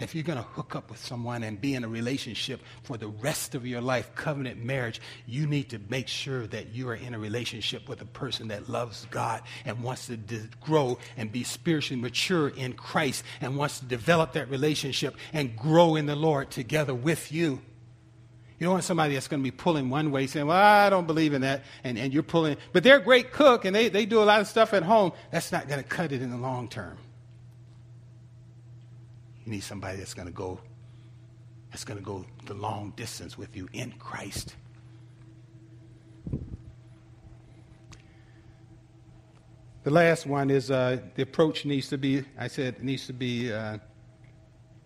If 0.00 0.12
you're 0.12 0.24
going 0.24 0.38
to 0.38 0.44
hook 0.44 0.74
up 0.74 0.90
with 0.90 0.98
someone 0.98 1.44
and 1.44 1.60
be 1.60 1.76
in 1.76 1.84
a 1.84 1.88
relationship 1.88 2.60
for 2.82 2.96
the 2.96 3.06
rest 3.06 3.54
of 3.54 3.64
your 3.64 3.80
life, 3.80 4.12
covenant 4.16 4.60
marriage, 4.64 5.00
you 5.24 5.46
need 5.46 5.70
to 5.70 5.80
make 5.88 6.08
sure 6.08 6.48
that 6.48 6.74
you 6.74 6.88
are 6.88 6.96
in 6.96 7.14
a 7.14 7.18
relationship 7.20 7.88
with 7.88 8.02
a 8.02 8.06
person 8.06 8.48
that 8.48 8.68
loves 8.68 9.06
God 9.12 9.42
and 9.64 9.84
wants 9.84 10.08
to 10.08 10.16
de- 10.16 10.48
grow 10.60 10.98
and 11.16 11.30
be 11.30 11.44
spiritually 11.44 12.02
mature 12.02 12.48
in 12.48 12.72
Christ 12.72 13.22
and 13.40 13.56
wants 13.56 13.78
to 13.78 13.84
develop 13.84 14.32
that 14.32 14.50
relationship 14.50 15.14
and 15.32 15.56
grow 15.56 15.94
in 15.94 16.06
the 16.06 16.16
Lord 16.16 16.50
together 16.50 16.92
with 16.92 17.30
you. 17.30 17.62
You 18.62 18.66
don't 18.66 18.74
want 18.74 18.84
somebody 18.84 19.14
that's 19.14 19.26
going 19.26 19.40
to 19.40 19.42
be 19.42 19.50
pulling 19.50 19.90
one 19.90 20.12
way, 20.12 20.28
saying, 20.28 20.46
Well, 20.46 20.56
I 20.56 20.88
don't 20.88 21.08
believe 21.08 21.32
in 21.32 21.42
that. 21.42 21.64
And, 21.82 21.98
and 21.98 22.14
you're 22.14 22.22
pulling, 22.22 22.58
but 22.72 22.84
they're 22.84 22.98
a 22.98 23.02
great 23.02 23.32
cook 23.32 23.64
and 23.64 23.74
they, 23.74 23.88
they 23.88 24.06
do 24.06 24.22
a 24.22 24.24
lot 24.24 24.40
of 24.40 24.46
stuff 24.46 24.72
at 24.72 24.84
home. 24.84 25.10
That's 25.32 25.50
not 25.50 25.66
going 25.66 25.82
to 25.82 25.88
cut 25.88 26.12
it 26.12 26.22
in 26.22 26.30
the 26.30 26.36
long 26.36 26.68
term. 26.68 26.96
You 29.44 29.50
need 29.50 29.64
somebody 29.64 29.98
that's 29.98 30.14
going 30.14 30.28
to 30.28 30.32
go, 30.32 30.60
that's 31.72 31.82
going 31.82 31.98
to 31.98 32.04
go 32.04 32.24
the 32.46 32.54
long 32.54 32.92
distance 32.94 33.36
with 33.36 33.56
you 33.56 33.68
in 33.72 33.90
Christ. 33.98 34.54
The 39.82 39.90
last 39.90 40.24
one 40.24 40.50
is 40.50 40.70
uh, 40.70 41.00
the 41.16 41.22
approach 41.22 41.64
needs 41.64 41.88
to 41.88 41.98
be, 41.98 42.24
I 42.38 42.46
said, 42.46 42.76
it 42.76 42.84
needs 42.84 43.08
to 43.08 43.12
be, 43.12 43.52
uh, 43.52 43.78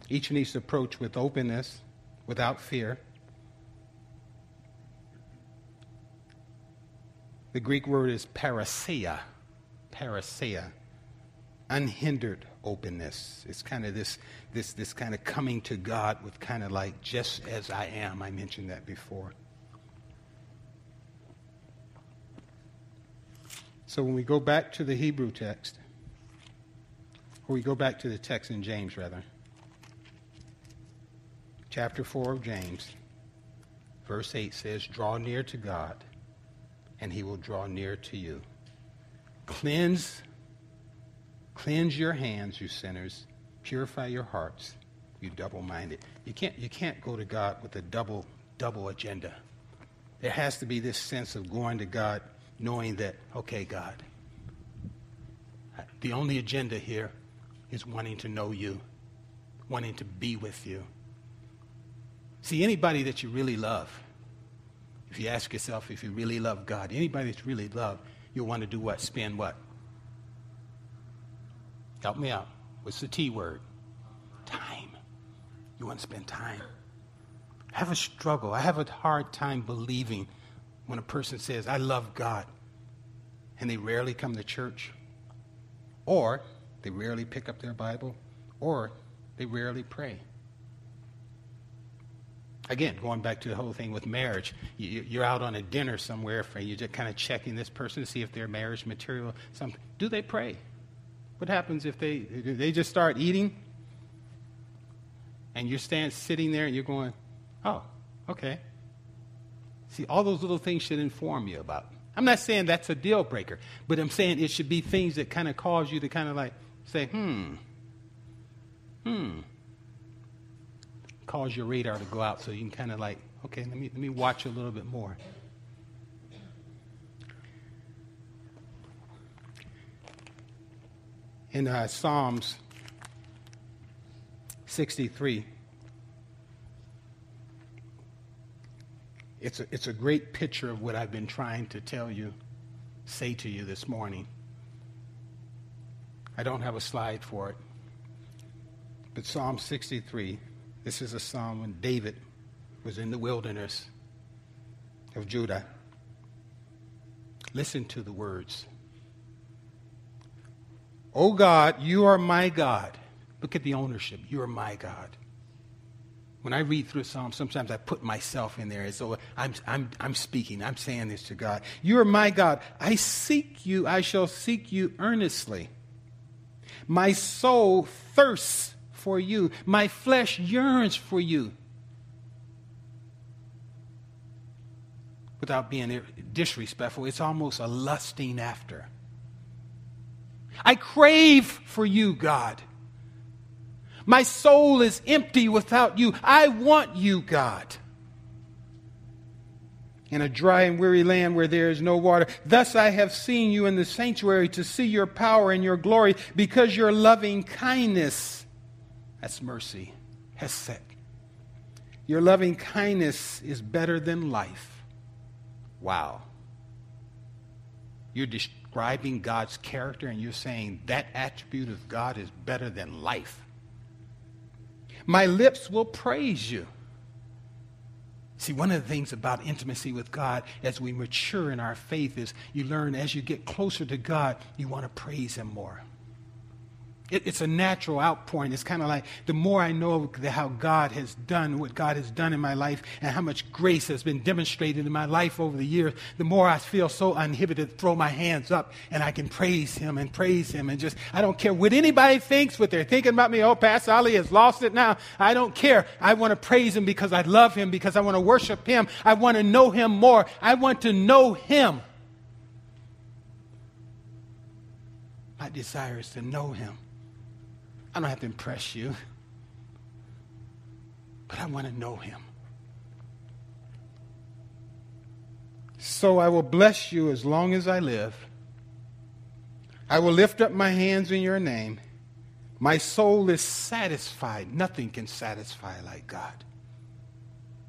each 0.08 0.30
needs 0.30 0.52
to 0.52 0.58
approach 0.58 0.98
with 0.98 1.18
openness, 1.18 1.82
without 2.26 2.58
fear. 2.58 2.98
The 7.57 7.61
Greek 7.61 7.87
word 7.87 8.11
is 8.11 8.27
parrhesia. 8.35 9.21
Parrhesia. 9.90 10.73
Unhindered 11.71 12.45
openness. 12.62 13.47
It's 13.49 13.62
kind 13.62 13.87
of 13.87 13.95
this, 13.95 14.19
this, 14.53 14.75
this 14.75 14.92
kind 14.92 15.14
of 15.14 15.25
coming 15.25 15.62
to 15.62 15.79
God 15.79 16.23
with 16.23 16.38
kind 16.38 16.62
of 16.62 16.71
like, 16.71 17.01
just 17.01 17.49
as 17.49 17.71
I 17.71 17.87
am. 17.87 18.21
I 18.21 18.31
mentioned 18.31 18.69
that 18.69 18.85
before. 18.85 19.33
So 23.87 24.03
when 24.03 24.12
we 24.12 24.23
go 24.23 24.38
back 24.38 24.71
to 24.73 24.85
the 24.85 24.95
Hebrew 24.95 25.31
text, 25.31 25.79
or 27.49 27.55
we 27.55 27.62
go 27.62 27.75
back 27.75 28.01
to 28.01 28.11
the 28.11 28.19
text 28.19 28.51
in 28.51 28.62
James, 28.62 28.99
rather, 28.99 29.25
chapter 31.71 32.05
4 32.05 32.33
of 32.33 32.42
James, 32.42 32.90
verse 34.07 34.35
8 34.35 34.53
says, 34.53 34.87
Draw 34.87 35.16
near 35.16 35.42
to 35.45 35.57
God 35.57 36.05
and 37.00 37.12
he 37.12 37.22
will 37.22 37.37
draw 37.37 37.66
near 37.66 37.96
to 37.96 38.16
you. 38.16 38.40
Cleanse, 39.46 40.22
cleanse 41.54 41.98
your 41.98 42.12
hands, 42.12 42.61
you 42.61 42.68
sinners. 42.68 43.26
Purify 43.62 44.06
your 44.06 44.22
hearts, 44.22 44.74
you 45.20 45.30
double-minded. 45.30 45.98
You 46.24 46.32
can't, 46.32 46.59
you 46.59 46.68
can't 46.68 47.00
go 47.00 47.16
to 47.16 47.24
God 47.24 47.62
with 47.62 47.74
a 47.76 47.82
double, 47.82 48.24
double 48.59 48.88
agenda. 48.88 49.35
There 50.20 50.30
has 50.30 50.59
to 50.59 50.66
be 50.66 50.80
this 50.80 50.96
sense 50.96 51.35
of 51.37 51.50
going 51.50 51.78
to 51.78 51.87
God 51.87 52.22
knowing 52.59 52.96
that, 52.96 53.16
okay, 53.35 53.64
God, 53.64 53.94
the 56.00 56.12
only 56.12 56.38
agenda 56.38 56.78
here 56.78 57.11
is 57.70 57.87
wanting 57.87 58.16
to 58.18 58.28
know 58.28 58.50
you, 58.52 58.80
wanting 59.68 59.94
to 59.94 60.04
be 60.04 60.37
with 60.37 60.66
you. 60.66 60.85
See, 62.42 62.62
anybody 62.62 63.02
that 63.04 63.22
you 63.22 63.28
really 63.28 63.56
love, 63.56 63.90
if 65.16 65.22
you 65.22 65.31
ask 65.31 65.50
yourself 65.55 65.90
if 65.90 66.05
you 66.05 66.11
really 66.11 66.40
love 66.40 66.66
God, 66.66 66.92
anybody 66.92 67.31
that's 67.31 67.46
really 67.46 67.68
loved, 67.68 68.00
you'll 68.35 68.46
want 68.46 68.61
to 68.61 68.66
do 68.66 68.79
what? 68.79 69.00
Spend 69.00 69.38
what? 69.38 69.57
Help 72.02 72.18
me 72.18 72.31
out. 72.31 72.46
What's 72.83 73.00
the 73.00 73.09
T 73.09 73.31
word? 73.31 73.61
Time. 74.44 74.90
You 75.81 75.87
want 75.87 76.00
to 76.00 76.02
spend 76.02 76.26
time. 76.26 76.61
I 77.74 77.79
have 77.79 77.90
a 77.90 77.96
struggle. 77.96 78.52
I 78.52 78.61
have 78.61 78.79
a 78.79 78.85
hard 78.85 79.33
time 79.33 79.62
believing 79.62 80.29
when 80.85 80.98
a 80.98 81.02
person 81.02 81.38
says, 81.38 81.66
I 81.66 81.79
love 81.79 82.14
God, 82.14 82.44
and 83.59 83.70
they 83.70 83.79
rarely 83.79 84.12
come 84.12 84.37
to 84.37 84.44
church, 84.44 84.92
or 86.05 86.42
they 86.83 86.90
rarely 86.90 87.24
pick 87.24 87.48
up 87.48 87.59
their 87.62 87.72
Bible, 87.72 88.14
or 88.61 88.92
they 89.38 89.46
rarely 89.46 89.83
pray. 89.83 90.18
Again, 92.68 92.96
going 93.00 93.20
back 93.20 93.40
to 93.42 93.48
the 93.48 93.55
whole 93.55 93.72
thing 93.72 93.92
with 93.92 94.07
marriage, 94.07 94.52
you, 94.76 95.20
are 95.20 95.24
out 95.24 95.40
on 95.40 95.55
a 95.55 95.62
dinner 95.62 95.98
somewhere, 95.98 96.44
and 96.55 96.64
you're 96.64 96.76
just 96.76 96.92
kind 96.92 97.09
of 97.09 97.14
checking 97.14 97.55
this 97.55 97.68
person 97.68 98.02
to 98.02 98.11
see 98.11 98.22
if 98.22 98.33
they're 98.33 98.48
marriage 98.48 98.87
material. 98.87 99.35
Something. 99.52 99.81
Do 99.98 100.09
they 100.09 100.22
pray? 100.22 100.57
What 101.38 101.48
happens 101.48 101.85
if 101.85 101.98
they 101.98 102.20
they 102.20 102.72
just 102.72 102.90
start 102.90 103.18
eating, 103.18 103.55
and 105.55 105.68
you're 105.68 105.79
stand 105.79 106.12
sitting 106.12 106.50
there 106.50 106.66
and 106.66 106.74
you're 106.74 106.85
going, 106.85 107.12
"Oh, 107.64 107.83
okay." 108.29 108.59
See, 109.90 110.05
all 110.09 110.24
those 110.24 110.42
little 110.42 110.59
things 110.59 110.83
should 110.83 110.98
inform 110.98 111.46
you 111.46 111.61
about. 111.61 111.87
I'm 112.16 112.24
not 112.24 112.38
saying 112.40 112.66
that's 112.66 112.90
a 112.90 112.94
deal 112.94 113.22
breaker, 113.22 113.61
but 113.87 113.98
I'm 113.98 114.11
saying 114.11 114.40
it 114.40 114.50
should 114.50 114.68
be 114.68 114.81
things 114.81 115.16
that 115.16 115.31
kind 115.31 115.46
of 115.46 115.57
cause 115.57 115.92
you 115.92 116.00
to 116.00 116.09
kind 116.09 116.29
of 116.29 116.35
like 116.35 116.52
say, 116.87 117.07
"Hmm, 117.07 117.55
hmm." 119.05 119.40
Cause 121.26 121.56
your 121.56 121.66
radar 121.66 121.98
to 121.98 122.04
go 122.06 122.22
out 122.22 122.40
so 122.40 122.50
you 122.52 122.60
can 122.60 122.70
kind 122.70 122.92
of 122.92 123.00
like, 123.00 123.18
okay, 123.44 123.64
let 123.64 123.76
me, 123.76 123.90
let 123.92 123.98
me 123.98 124.08
watch 124.08 124.46
a 124.46 124.48
little 124.48 124.70
bit 124.70 124.86
more. 124.86 125.16
In 131.50 131.66
uh, 131.66 131.86
Psalms 131.86 132.56
63, 134.66 135.44
it's 139.40 139.60
a, 139.60 139.66
it's 139.70 139.87
a 139.87 139.92
great 139.92 140.33
picture 140.33 140.70
of 140.70 140.83
what 140.83 140.94
I've 140.94 141.10
been 141.10 141.27
trying 141.27 141.66
to 141.68 141.81
tell 141.81 142.10
you, 142.10 142.35
say 143.06 143.33
to 143.35 143.48
you 143.48 143.64
this 143.64 143.88
morning. 143.88 144.27
I 146.37 146.42
don't 146.42 146.60
have 146.60 146.77
a 146.77 146.81
slide 146.81 147.24
for 147.24 147.48
it, 147.50 147.56
but 149.14 149.24
Psalm 149.24 149.56
63 149.56 150.38
this 150.87 151.02
is 151.02 151.14
a 151.14 151.18
psalm 151.18 151.62
when 151.62 151.72
David 151.80 152.14
was 152.84 152.98
in 152.98 153.10
the 153.10 153.18
wilderness 153.18 153.87
of 155.16 155.26
Judah. 155.26 155.66
Listen 157.52 157.84
to 157.87 158.02
the 158.02 158.12
words. 158.12 158.66
Oh 161.12 161.32
God, 161.32 161.82
you 161.82 162.04
are 162.04 162.18
my 162.18 162.50
God. 162.50 162.96
Look 163.42 163.56
at 163.56 163.64
the 163.64 163.74
ownership. 163.74 164.20
You 164.28 164.40
are 164.42 164.46
my 164.46 164.76
God. 164.76 165.08
When 166.42 166.52
I 166.52 166.60
read 166.60 166.87
through 166.87 167.00
a 167.00 167.04
psalm, 167.04 167.32
sometimes 167.32 167.72
I 167.72 167.78
put 167.78 168.04
myself 168.04 168.56
in 168.56 168.68
there 168.68 168.84
as 168.84 168.98
though 168.98 169.18
I'm, 169.37 169.54
I'm, 169.66 169.90
I'm 169.98 170.14
speaking. 170.14 170.62
I'm 170.62 170.76
saying 170.76 171.08
this 171.08 171.24
to 171.24 171.34
God. 171.34 171.62
You 171.82 171.98
are 171.98 172.04
my 172.04 172.30
God. 172.30 172.60
I 172.78 172.94
seek 172.94 173.66
you. 173.66 173.88
I 173.88 174.02
shall 174.02 174.28
seek 174.28 174.70
you 174.70 174.92
earnestly. 175.00 175.68
My 176.87 177.10
soul 177.10 177.88
thirsts 178.14 178.75
for 179.07 179.21
you. 179.21 179.52
My 179.65 179.87
flesh 179.87 180.40
yearns 180.40 180.96
for 180.96 181.21
you. 181.21 181.52
without 185.46 185.71
being 185.71 186.02
disrespectful, 186.33 187.04
it's 187.04 187.21
almost 187.21 187.61
a 187.61 187.69
lusting 187.69 188.40
after. 188.40 188.88
I 190.65 190.75
crave 190.75 191.46
for 191.46 191.87
you, 191.87 192.15
God. 192.15 192.61
My 194.07 194.25
soul 194.25 194.83
is 194.83 195.00
empty 195.07 195.48
without 195.48 196.00
you. 196.00 196.15
I 196.21 196.48
want 196.48 196.96
you, 196.96 197.21
God. 197.23 197.77
In 200.11 200.21
a 200.21 200.29
dry 200.29 200.63
and 200.63 200.81
weary 200.81 201.04
land 201.04 201.37
where 201.37 201.46
there 201.46 201.71
is 201.71 201.81
no 201.81 201.96
water. 201.96 202.27
Thus 202.44 202.75
I 202.75 202.90
have 202.90 203.13
seen 203.13 203.52
you 203.52 203.67
in 203.67 203.77
the 203.77 203.85
sanctuary 203.85 204.48
to 204.50 204.65
see 204.65 204.87
your 204.87 205.07
power 205.07 205.52
and 205.52 205.63
your 205.63 205.77
glory 205.77 206.17
because 206.35 206.77
your 206.77 206.90
loving 206.90 207.44
kindness, 207.44 208.46
that's 209.27 209.42
mercy, 209.42 209.92
has 210.37 210.52
set. 210.52 210.81
Your 212.06 212.20
loving 212.20 212.54
kindness 212.54 213.42
is 213.42 213.60
better 213.60 213.98
than 213.98 214.31
life. 214.31 214.85
Wow. 215.81 216.22
You're 218.14 218.29
describing 218.29 219.22
God's 219.22 219.56
character 219.56 220.06
and 220.06 220.20
you're 220.20 220.31
saying 220.31 220.83
that 220.87 221.06
attribute 221.12 221.70
of 221.70 221.88
God 221.88 222.18
is 222.18 222.31
better 222.44 222.70
than 222.70 223.02
life. 223.02 223.40
My 225.06 225.27
lips 225.27 225.68
will 225.68 225.85
praise 225.85 226.48
you. 226.52 226.68
See, 228.37 228.52
one 228.52 228.70
of 228.70 228.81
the 228.81 228.88
things 228.88 229.12
about 229.12 229.44
intimacy 229.44 229.90
with 229.90 230.12
God 230.12 230.44
as 230.62 230.81
we 230.81 230.92
mature 230.92 231.50
in 231.50 231.58
our 231.58 231.74
faith 231.74 232.16
is 232.16 232.33
you 232.52 232.62
learn 232.62 232.94
as 232.94 233.12
you 233.12 233.22
get 233.22 233.44
closer 233.44 233.85
to 233.87 233.96
God, 233.96 234.37
you 234.56 234.68
want 234.68 234.85
to 234.85 234.88
praise 234.90 235.35
Him 235.35 235.48
more. 235.48 235.83
It, 237.09 237.25
it's 237.25 237.40
a 237.40 237.46
natural 237.46 238.00
outpouring. 238.00 238.52
It's 238.52 238.65
kind 238.65 238.83
of 238.83 238.88
like 238.88 239.04
the 239.27 239.33
more 239.33 239.63
I 239.63 239.71
know 239.71 240.11
how 240.29 240.48
God 240.48 240.90
has 240.90 241.15
done 241.15 241.59
what 241.61 241.73
God 241.73 241.96
has 241.96 242.11
done 242.11 242.33
in 242.33 242.40
my 242.40 242.54
life 242.54 242.83
and 243.00 243.13
how 243.13 243.21
much 243.21 243.50
grace 243.52 243.87
has 243.88 244.02
been 244.02 244.21
demonstrated 244.21 244.87
in 244.87 244.92
my 244.92 245.04
life 245.04 245.38
over 245.38 245.57
the 245.57 245.65
years, 245.65 245.94
the 246.19 246.25
more 246.25 246.48
I 246.48 246.59
feel 246.59 246.88
so 246.88 247.15
uninhibited 247.15 247.79
throw 247.79 247.94
my 247.94 248.09
hands 248.09 248.50
up 248.50 248.73
and 248.90 249.04
I 249.04 249.13
can 249.13 249.29
praise 249.29 249.79
Him 249.79 249.98
and 249.98 250.13
praise 250.13 250.50
Him 250.50 250.69
and 250.69 250.81
just, 250.81 250.96
I 251.13 251.21
don't 251.23 251.38
care 251.38 251.54
what 251.54 251.73
anybody 251.73 252.19
thinks, 252.19 252.59
what 252.59 252.73
they're 252.73 252.83
thinking 252.83 253.13
about 253.13 253.31
me. 253.31 253.40
Oh, 253.40 253.54
Pastor 253.54 253.92
Ali 253.92 254.15
has 254.15 254.33
lost 254.33 254.65
it 254.65 254.75
now. 254.75 254.96
I 255.21 255.33
don't 255.33 255.54
care. 255.54 255.87
I 256.00 256.15
want 256.15 256.33
to 256.33 256.37
praise 256.37 256.77
Him 256.77 256.85
because 256.85 257.13
I 257.13 257.23
love 257.23 257.54
Him, 257.54 257.71
because 257.71 257.94
I 257.94 258.00
want 258.00 258.17
to 258.17 258.21
worship 258.21 258.67
Him. 258.67 258.88
I 259.04 259.15
want 259.15 259.37
to 259.37 259.44
know 259.44 259.71
Him 259.71 259.92
more. 259.92 260.27
I 260.42 260.54
want 260.54 260.83
to 260.83 260.92
know 260.92 261.35
Him. 261.35 261.83
My 265.38 265.50
desire 265.50 266.00
is 266.00 266.11
to 266.11 266.23
know 266.23 266.50
Him. 266.50 266.79
I 267.97 267.99
don't 267.99 268.11
have 268.11 268.21
to 268.21 268.27
impress 268.27 268.75
you, 268.75 268.94
but 271.29 271.40
I 271.40 271.47
want 271.47 271.67
to 271.67 271.73
know 271.73 271.97
him. 271.97 272.21
So 275.79 276.19
I 276.19 276.29
will 276.29 276.42
bless 276.42 276.92
you 276.92 277.11
as 277.11 277.25
long 277.25 277.55
as 277.55 277.67
I 277.67 277.79
live. 277.79 278.15
I 279.88 280.01
will 280.01 280.13
lift 280.13 280.42
up 280.42 280.53
my 280.53 280.69
hands 280.69 281.11
in 281.11 281.23
your 281.23 281.40
name. 281.40 281.81
My 282.59 282.77
soul 282.77 283.31
is 283.31 283.40
satisfied. 283.40 284.53
Nothing 284.53 284.90
can 284.90 285.07
satisfy 285.07 285.81
like 285.81 286.07
God. 286.07 286.44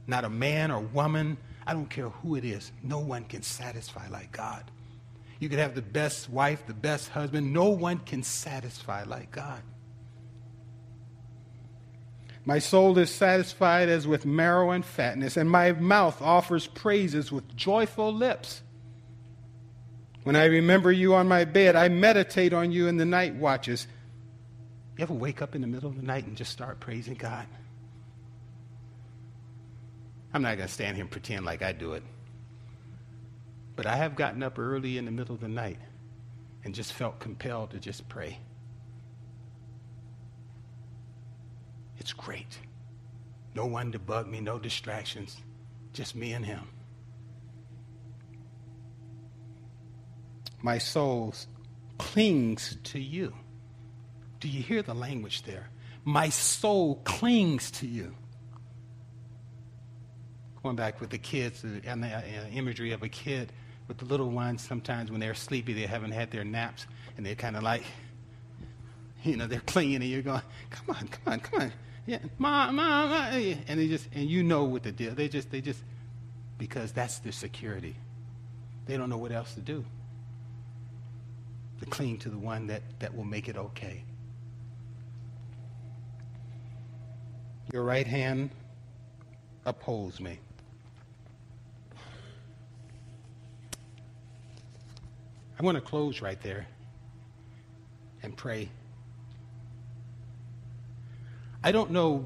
Not 0.08 0.26
a 0.26 0.30
man 0.30 0.72
or 0.72 0.82
woman. 0.82 1.38
I 1.66 1.72
don't 1.72 1.90
care 1.90 2.10
who 2.10 2.36
it 2.36 2.44
is. 2.44 2.74
No 2.84 3.00
one 3.00 3.24
can 3.24 3.44
satisfy 3.44 4.10
like 4.10 4.34
God. 4.34 4.70
You 5.40 5.48
could 5.48 5.60
have 5.60 5.74
the 5.74 5.82
best 5.82 6.30
wife, 6.30 6.66
the 6.68 6.74
best 6.74 7.08
husband. 7.08 7.54
No 7.54 7.70
one 7.70 8.00
can 8.00 8.24
satisfy 8.24 9.04
like 9.04 9.32
God. 9.32 9.62
My 12.48 12.60
soul 12.60 12.98
is 12.98 13.10
satisfied 13.10 13.90
as 13.90 14.08
with 14.08 14.26
marrow 14.26 14.72
and 14.72 14.86
fatness, 14.86 15.36
and 15.36 15.52
my 15.52 15.74
mouth 15.74 16.22
offers 16.22 16.66
praises 16.66 17.30
with 17.30 17.58
joyful 17.58 18.14
lips. 18.14 18.62
When 20.24 20.38
I 20.38 20.46
remember 20.46 20.90
you 20.90 21.14
on 21.14 21.28
my 21.28 21.44
bed, 21.44 21.76
I 21.76 21.90
meditate 21.90 22.54
on 22.54 22.72
you 22.72 22.88
in 22.88 22.96
the 22.96 23.04
night 23.04 23.36
watches. 23.36 23.86
You 24.96 25.04
ever 25.04 25.14
wake 25.14 25.42
up 25.42 25.56
in 25.56 25.62
the 25.62 25.68
middle 25.68 25.90
of 25.90 25.98
the 25.98 26.04
night 26.04 26.26
and 26.26 26.38
just 26.38 26.54
start 26.54 26.80
praising 26.80 27.16
God? 27.16 27.46
I'm 30.34 30.42
not 30.42 30.56
going 30.56 30.70
to 30.70 30.74
stand 30.74 30.96
here 30.96 31.04
and 31.04 31.12
pretend 31.12 31.44
like 31.44 31.62
I 31.62 31.74
do 31.74 31.94
it. 31.94 32.04
But 33.76 33.88
I 33.88 33.98
have 33.98 34.16
gotten 34.16 34.42
up 34.42 34.58
early 34.58 34.98
in 34.98 35.04
the 35.04 35.12
middle 35.12 35.36
of 35.36 35.42
the 35.42 35.50
night 35.50 35.80
and 36.64 36.74
just 36.74 36.94
felt 36.94 37.20
compelled 37.20 37.72
to 37.72 37.80
just 37.80 38.08
pray. 38.08 38.40
It's 42.00 42.14
great. 42.14 42.58
No 43.56 43.66
one 43.66 43.92
to 43.92 44.00
bug 44.00 44.28
me, 44.28 44.40
no 44.40 44.60
distractions, 44.60 45.38
just 45.94 46.16
me 46.16 46.34
and 46.34 46.46
him. 46.46 46.62
My 50.62 50.78
soul 50.78 51.34
clings 51.98 52.78
to 52.86 53.00
you. 53.00 53.34
Do 54.40 54.48
you 54.48 54.62
hear 54.62 54.82
the 54.82 54.94
language 54.94 55.44
there? 55.44 55.70
My 56.04 56.30
soul 56.30 57.02
clings 57.04 57.72
to 57.72 57.88
you. 57.88 58.14
Going 60.64 60.76
back 60.76 61.02
with 61.02 61.10
the 61.10 61.18
kids 61.18 61.64
and 61.64 62.04
the 62.04 62.08
uh, 62.08 62.22
imagery 62.54 62.92
of 62.92 63.04
a 63.04 63.10
kid 63.10 63.52
with 63.88 63.98
the 63.98 64.06
little 64.06 64.30
ones, 64.30 64.62
sometimes 64.62 65.10
when 65.10 65.20
they're 65.20 65.34
sleepy, 65.34 65.74
they 65.74 65.88
haven't 65.88 66.12
had 66.12 66.30
their 66.30 66.44
naps, 66.44 66.86
and 67.16 67.26
they're 67.26 67.36
kind 67.36 67.56
of 67.56 67.64
like, 67.64 67.84
you 69.24 69.38
know, 69.38 69.48
they're 69.48 69.60
clinging, 69.62 69.96
and 69.96 70.06
you're 70.06 70.22
going, 70.22 70.42
come 70.70 70.96
on, 70.96 71.08
come 71.08 71.34
on, 71.34 71.40
come 71.40 71.62
on 71.62 71.74
yeah, 72.08 72.20
mom, 72.38 72.78
mom, 72.78 73.10
mom, 73.10 73.34
and 73.34 73.80
they 73.80 73.90
just, 73.90 74.08
and 74.14 74.30
you 74.30 74.42
know 74.42 74.64
what 74.64 74.82
the 74.82 74.94
deal. 74.94 75.14
They 75.14 75.28
just, 75.28 75.52
they 75.52 75.60
just, 75.60 75.84
because 76.58 76.94
that's 76.94 77.20
their 77.20 77.34
security. 77.34 77.96
They 78.86 78.96
don't 78.96 79.10
know 79.10 79.18
what 79.18 79.34
else 79.34 79.54
to 79.56 79.60
do. 79.60 79.84
To 81.82 81.86
cling 81.86 82.18
to 82.20 82.30
the 82.30 82.38
one 82.38 82.68
that, 82.68 82.82
that 83.00 83.14
will 83.14 83.26
make 83.26 83.50
it 83.50 83.58
okay. 83.58 84.06
Your 87.74 87.84
right 87.84 88.08
hand 88.08 88.52
upholds 89.66 90.22
me. 90.22 90.40
I 95.60 95.64
want 95.64 95.76
to 95.76 95.82
close 95.82 96.22
right 96.22 96.42
there 96.42 96.66
and 98.24 98.36
pray 98.38 98.70
I 101.68 101.74
don't 101.74 101.92
know 101.92 102.26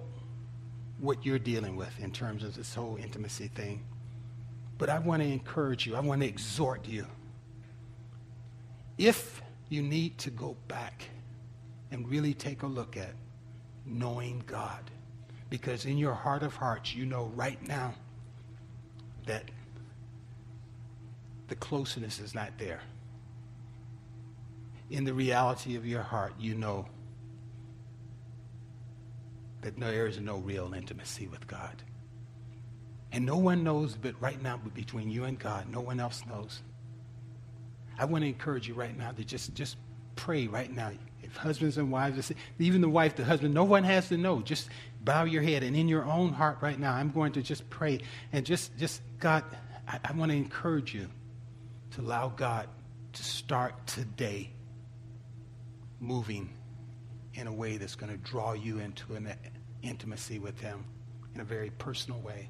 what 0.99 1.25
you're 1.25 1.39
dealing 1.39 1.75
with 1.75 1.99
in 1.99 2.11
terms 2.11 2.43
of 2.43 2.53
this 2.53 2.75
whole 2.75 2.97
intimacy 2.97 3.47
thing, 3.47 3.83
but 4.77 4.87
I 4.87 4.99
want 4.99 5.23
to 5.23 5.27
encourage 5.27 5.87
you. 5.87 5.95
I 5.95 5.99
want 5.99 6.21
to 6.21 6.27
exhort 6.27 6.87
you. 6.87 7.07
If 8.99 9.41
you 9.67 9.81
need 9.81 10.19
to 10.19 10.29
go 10.29 10.55
back 10.67 11.05
and 11.89 12.07
really 12.07 12.35
take 12.35 12.61
a 12.61 12.67
look 12.67 12.95
at 12.95 13.15
knowing 13.83 14.43
God, 14.45 14.91
because 15.49 15.85
in 15.85 15.97
your 15.97 16.13
heart 16.13 16.43
of 16.43 16.55
hearts, 16.55 16.93
you 16.93 17.07
know 17.07 17.31
right 17.33 17.67
now 17.67 17.95
that 19.25 19.49
the 21.47 21.55
closeness 21.55 22.19
is 22.19 22.35
not 22.35 22.59
there. 22.59 22.81
In 24.91 25.03
the 25.03 25.15
reality 25.15 25.75
of 25.77 25.87
your 25.87 26.03
heart, 26.03 26.35
you 26.37 26.53
know 26.53 26.85
that 29.61 29.79
there 29.79 30.07
is 30.07 30.19
no 30.19 30.37
real 30.37 30.73
intimacy 30.73 31.27
with 31.27 31.47
God. 31.47 31.83
And 33.11 33.25
no 33.25 33.37
one 33.37 33.63
knows, 33.63 33.95
but 33.95 34.19
right 34.21 34.41
now, 34.41 34.59
between 34.73 35.09
you 35.09 35.25
and 35.25 35.37
God, 35.37 35.69
no 35.69 35.81
one 35.81 35.99
else 35.99 36.23
knows. 36.27 36.61
I 37.99 38.05
want 38.05 38.23
to 38.23 38.27
encourage 38.27 38.67
you 38.67 38.73
right 38.73 38.97
now 38.97 39.11
to 39.11 39.23
just, 39.23 39.53
just 39.53 39.77
pray 40.15 40.47
right 40.47 40.73
now. 40.73 40.91
If 41.21 41.35
husbands 41.35 41.77
and 41.77 41.91
wives, 41.91 42.31
even 42.57 42.81
the 42.81 42.89
wife, 42.89 43.15
the 43.15 43.25
husband, 43.25 43.53
no 43.53 43.63
one 43.63 43.83
has 43.83 44.07
to 44.09 44.17
know. 44.17 44.41
Just 44.41 44.69
bow 45.03 45.25
your 45.25 45.41
head 45.41 45.63
and 45.63 45.75
in 45.75 45.87
your 45.87 46.05
own 46.05 46.31
heart 46.33 46.57
right 46.61 46.79
now, 46.79 46.93
I'm 46.93 47.11
going 47.11 47.33
to 47.33 47.41
just 47.41 47.69
pray 47.69 48.01
and 48.31 48.45
just, 48.45 48.77
just 48.77 49.01
God, 49.19 49.43
I, 49.87 49.99
I 50.03 50.11
want 50.13 50.31
to 50.31 50.37
encourage 50.37 50.93
you 50.93 51.07
to 51.91 52.01
allow 52.01 52.29
God 52.29 52.67
to 53.13 53.23
start 53.23 53.87
today 53.87 54.49
moving 55.99 56.49
in 57.33 57.47
a 57.47 57.53
way 57.53 57.77
that's 57.77 57.95
going 57.95 58.11
to 58.11 58.17
draw 58.17 58.53
you 58.53 58.79
into 58.79 59.15
an 59.15 59.33
intimacy 59.81 60.39
with 60.39 60.59
Him 60.59 60.85
in 61.33 61.41
a 61.41 61.45
very 61.45 61.69
personal 61.71 62.19
way. 62.21 62.49